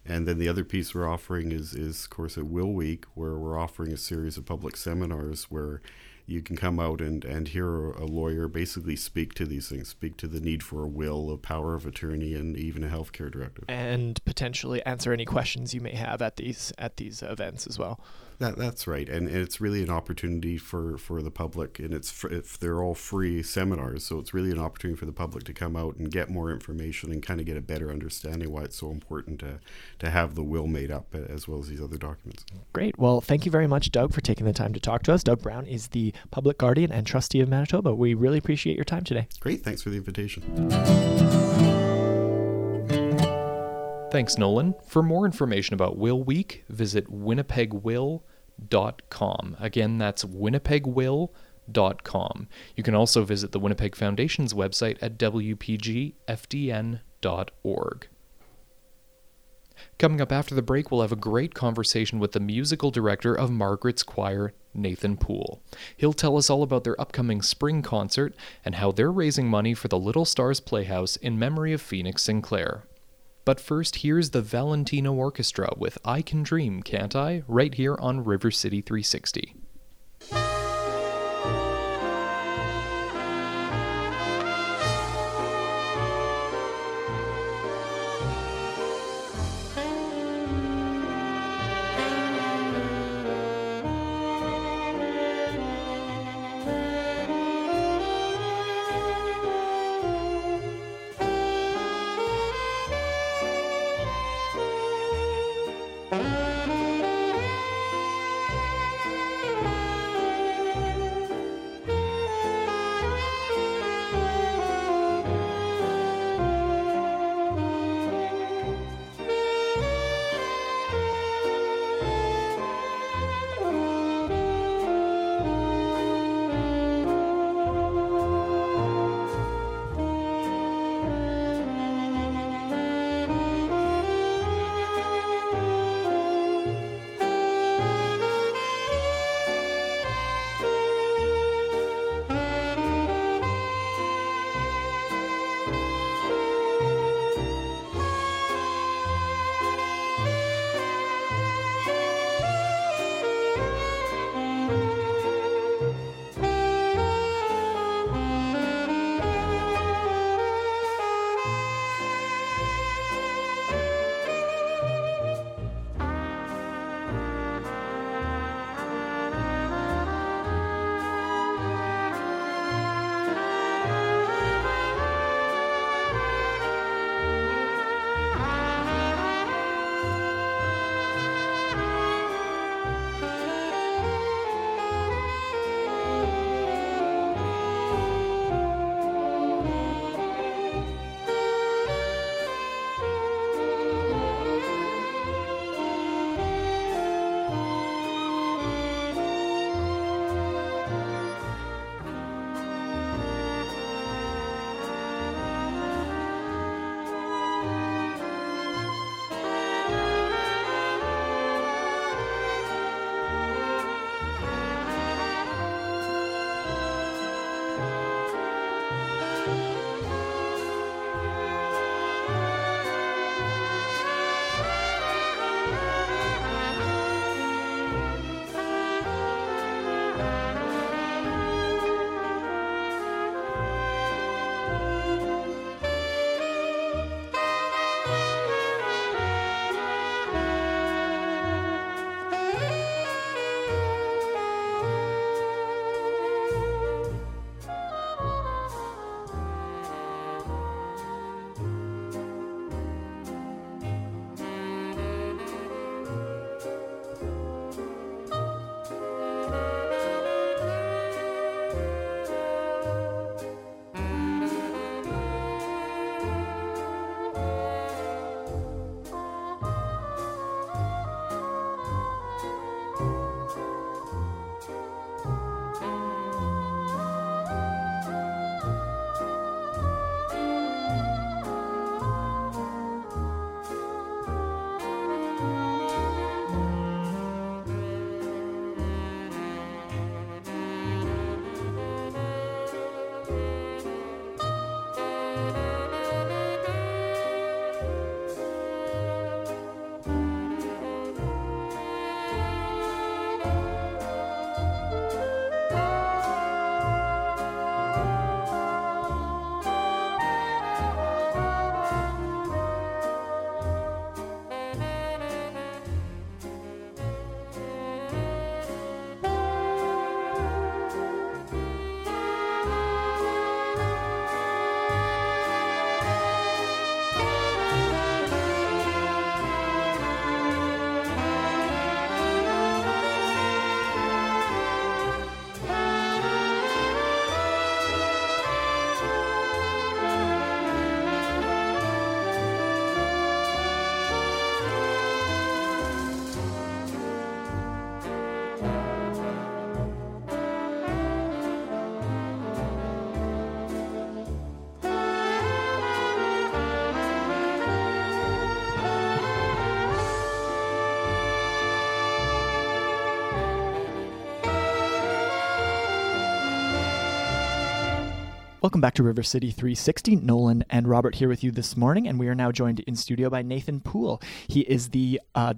And 0.07 0.27
then 0.27 0.37
the 0.37 0.47
other 0.47 0.63
piece 0.63 0.93
we're 0.93 1.09
offering 1.09 1.51
is, 1.51 1.73
is 1.73 2.03
of 2.03 2.09
course, 2.11 2.37
at 2.37 2.45
Will 2.45 2.71
Week, 2.71 3.05
where 3.15 3.37
we're 3.37 3.59
offering 3.59 3.91
a 3.91 3.97
series 3.97 4.37
of 4.37 4.45
public 4.45 4.77
seminars 4.77 5.45
where 5.45 5.81
you 6.27 6.41
can 6.41 6.55
come 6.55 6.79
out 6.79 7.01
and, 7.01 7.23
and 7.23 7.49
hear 7.49 7.91
a 7.91 8.05
lawyer 8.05 8.47
basically 8.47 8.95
speak 8.95 9.33
to 9.35 9.45
these 9.45 9.69
things, 9.69 9.89
speak 9.89 10.17
to 10.17 10.27
the 10.27 10.39
need 10.39 10.63
for 10.63 10.83
a 10.83 10.87
will, 10.87 11.31
a 11.31 11.37
power 11.37 11.75
of 11.75 11.85
attorney, 11.85 12.33
and 12.33 12.57
even 12.57 12.83
a 12.83 12.87
healthcare 12.87 13.31
directive. 13.31 13.65
And 13.67 14.23
potentially 14.25 14.83
answer 14.85 15.13
any 15.13 15.25
questions 15.25 15.73
you 15.73 15.81
may 15.81 15.95
have 15.95 16.21
at 16.21 16.37
these 16.37 16.73
at 16.77 16.97
these 16.97 17.21
events 17.21 17.67
as 17.67 17.77
well. 17.77 17.99
That 18.39 18.57
that's 18.57 18.87
right, 18.87 19.07
and, 19.07 19.29
it's 19.29 19.61
really 19.61 19.83
an 19.83 19.89
opportunity 19.89 20.57
for, 20.57 20.97
for 20.97 21.21
the 21.21 21.31
public, 21.31 21.79
and 21.79 21.93
it's 21.93 22.11
fr- 22.11 22.27
if 22.27 22.59
they're 22.59 22.81
all 22.81 22.95
free 22.95 23.43
seminars, 23.43 24.05
so 24.05 24.19
it's 24.19 24.33
really 24.33 24.51
an 24.51 24.59
opportunity 24.59 24.97
for 24.97 25.05
the 25.05 25.11
public 25.11 25.43
to 25.45 25.53
come 25.53 25.75
out 25.75 25.95
and 25.97 26.11
get 26.11 26.29
more 26.29 26.51
information 26.51 27.11
and 27.11 27.23
kind 27.23 27.39
of 27.39 27.45
get 27.45 27.57
a 27.57 27.61
better 27.61 27.91
understanding 27.91 28.51
why 28.51 28.63
it's 28.63 28.77
so 28.77 28.91
important 28.91 29.39
to 29.39 29.59
to 29.99 30.09
have 30.09 30.35
the 30.35 30.43
will 30.43 30.67
made 30.67 30.91
up 30.91 31.13
as 31.15 31.47
well 31.47 31.59
as 31.59 31.67
these 31.67 31.81
other 31.81 31.97
documents. 31.97 32.45
Great. 32.73 32.97
Well, 32.97 33.21
thank 33.21 33.45
you 33.45 33.51
very 33.51 33.67
much, 33.67 33.91
Doug, 33.91 34.13
for 34.13 34.21
taking 34.21 34.45
the 34.45 34.53
time 34.53 34.73
to 34.73 34.79
talk 34.79 35.03
to 35.03 35.13
us. 35.13 35.23
Doug 35.23 35.41
Brown 35.41 35.65
is 35.65 35.87
the 35.87 36.13
public 36.31 36.57
guardian 36.57 36.91
and 36.91 37.05
trustee 37.05 37.41
of 37.41 37.49
Manitoba. 37.49 37.93
We 37.93 38.13
really 38.13 38.37
appreciate 38.37 38.75
your 38.75 38.85
time 38.85 39.03
today. 39.03 39.27
Great, 39.39 39.63
thanks 39.63 39.81
for 39.81 39.89
the 39.89 39.97
invitation. 39.97 41.84
Thanks, 44.15 44.37
Nolan. 44.37 44.75
For 44.87 45.03
more 45.03 45.25
information 45.25 45.73
about 45.73 45.97
Will 45.97 46.23
Week, 46.23 46.63
visit 46.69 47.11
winnipegwill.com. 47.11 49.57
Again, 49.59 49.97
that's 49.97 50.23
winnipegwill.com. 50.23 52.47
You 52.77 52.83
can 52.83 52.95
also 52.95 53.25
visit 53.25 53.51
the 53.51 53.59
Winnipeg 53.59 53.93
Foundation's 53.93 54.53
website 54.53 54.97
at 55.01 55.17
wpgfdn.org. 55.17 56.13
Coming 59.99 60.21
up 60.21 60.31
after 60.31 60.55
the 60.55 60.61
break, 60.61 60.89
we'll 60.89 61.01
have 61.01 61.11
a 61.11 61.17
great 61.17 61.53
conversation 61.53 62.17
with 62.17 62.31
the 62.31 62.39
musical 62.39 62.91
director 62.91 63.37
of 63.37 63.51
Margaret's 63.51 64.03
Choir, 64.03 64.53
Nathan 64.73 65.17
Poole. 65.17 65.61
He'll 65.97 66.13
tell 66.13 66.37
us 66.37 66.49
all 66.49 66.63
about 66.63 66.85
their 66.85 67.01
upcoming 67.01 67.41
spring 67.41 67.81
concert 67.81 68.33
and 68.63 68.75
how 68.75 68.93
they're 68.93 69.11
raising 69.11 69.49
money 69.49 69.73
for 69.73 69.89
the 69.89 69.99
Little 69.99 70.23
Stars 70.23 70.61
Playhouse 70.61 71.17
in 71.17 71.37
memory 71.37 71.73
of 71.73 71.81
Phoenix 71.81 72.23
Sinclair. 72.23 72.85
But 73.45 73.59
first, 73.59 73.97
here's 73.97 74.31
the 74.31 74.41
Valentino 74.41 75.13
Orchestra 75.13 75.71
with 75.77 75.99
I 76.03 76.23
Can 76.23 76.41
Dream, 76.41 76.81
Can't 76.81 77.15
I? 77.15 77.43
right 77.47 77.73
here 77.73 77.95
on 77.99 78.23
River 78.23 78.49
City 78.49 78.81
360. 78.81 79.53
Welcome 368.65 368.81
back 368.81 368.95
to 368.95 369.03
River 369.03 369.21
City 369.21 369.51
360. 369.51 370.15
Nolan 370.15 370.65
and 370.71 370.87
Robert 370.87 371.13
here 371.13 371.29
with 371.29 371.43
you 371.43 371.51
this 371.51 371.77
morning, 371.77 372.07
and 372.07 372.19
we 372.19 372.27
are 372.29 372.33
now 372.33 372.51
joined 372.51 372.79
in 372.79 372.95
studio 372.95 373.29
by 373.29 373.43
Nathan 373.43 373.79
Poole. 373.79 374.19
He 374.47 374.61
is 374.61 374.89
the 374.89 375.21
uh, 375.35 375.53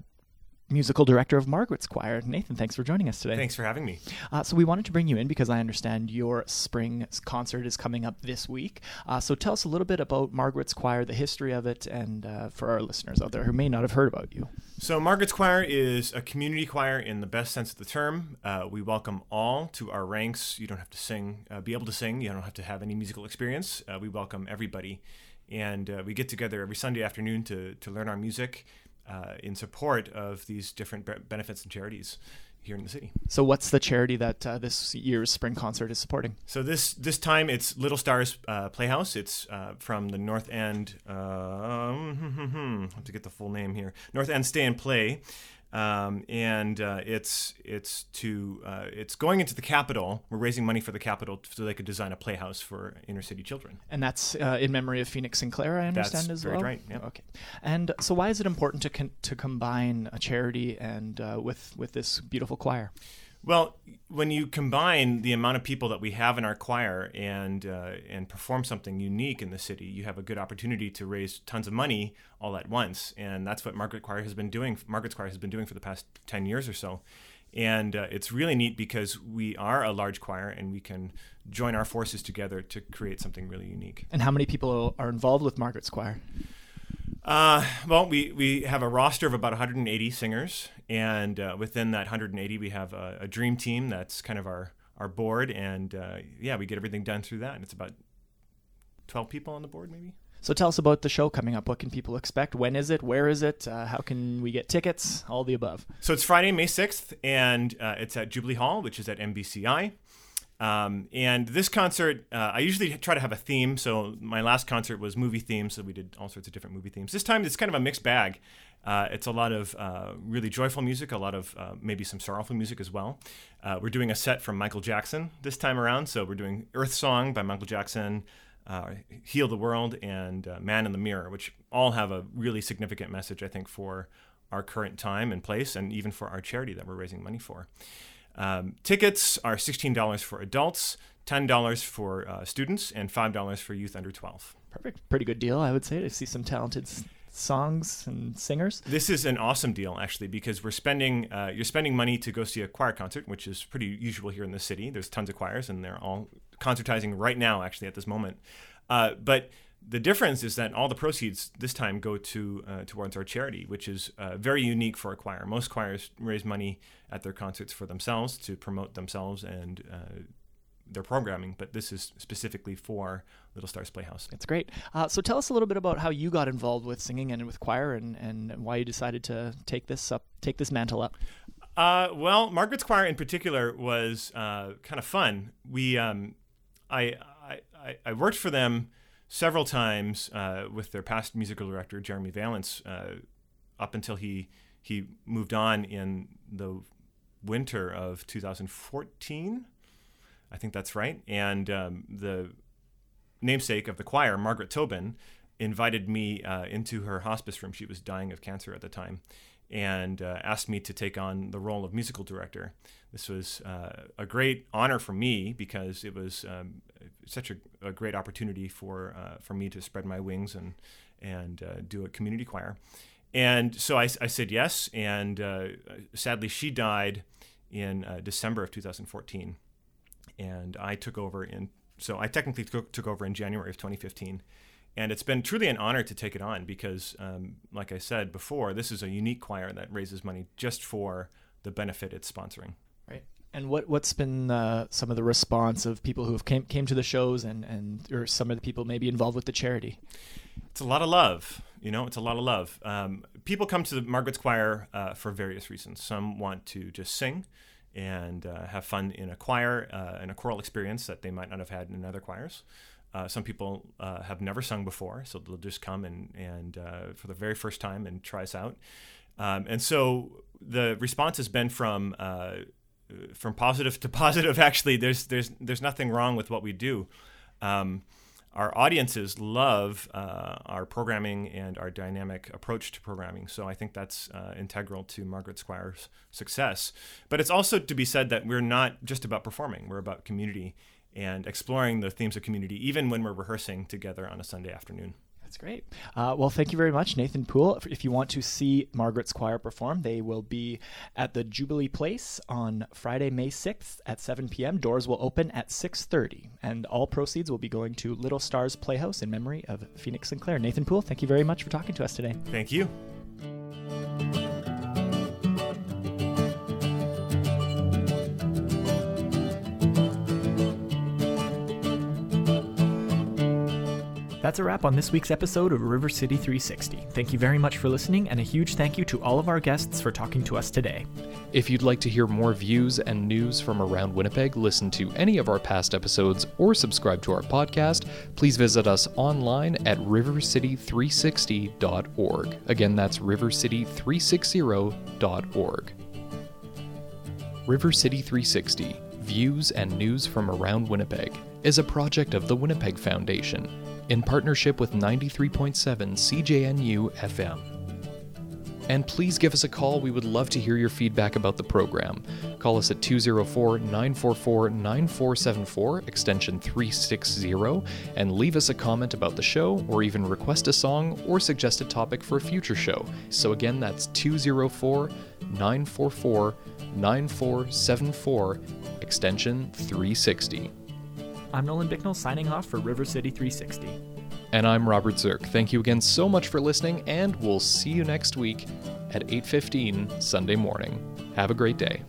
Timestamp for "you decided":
178.78-179.24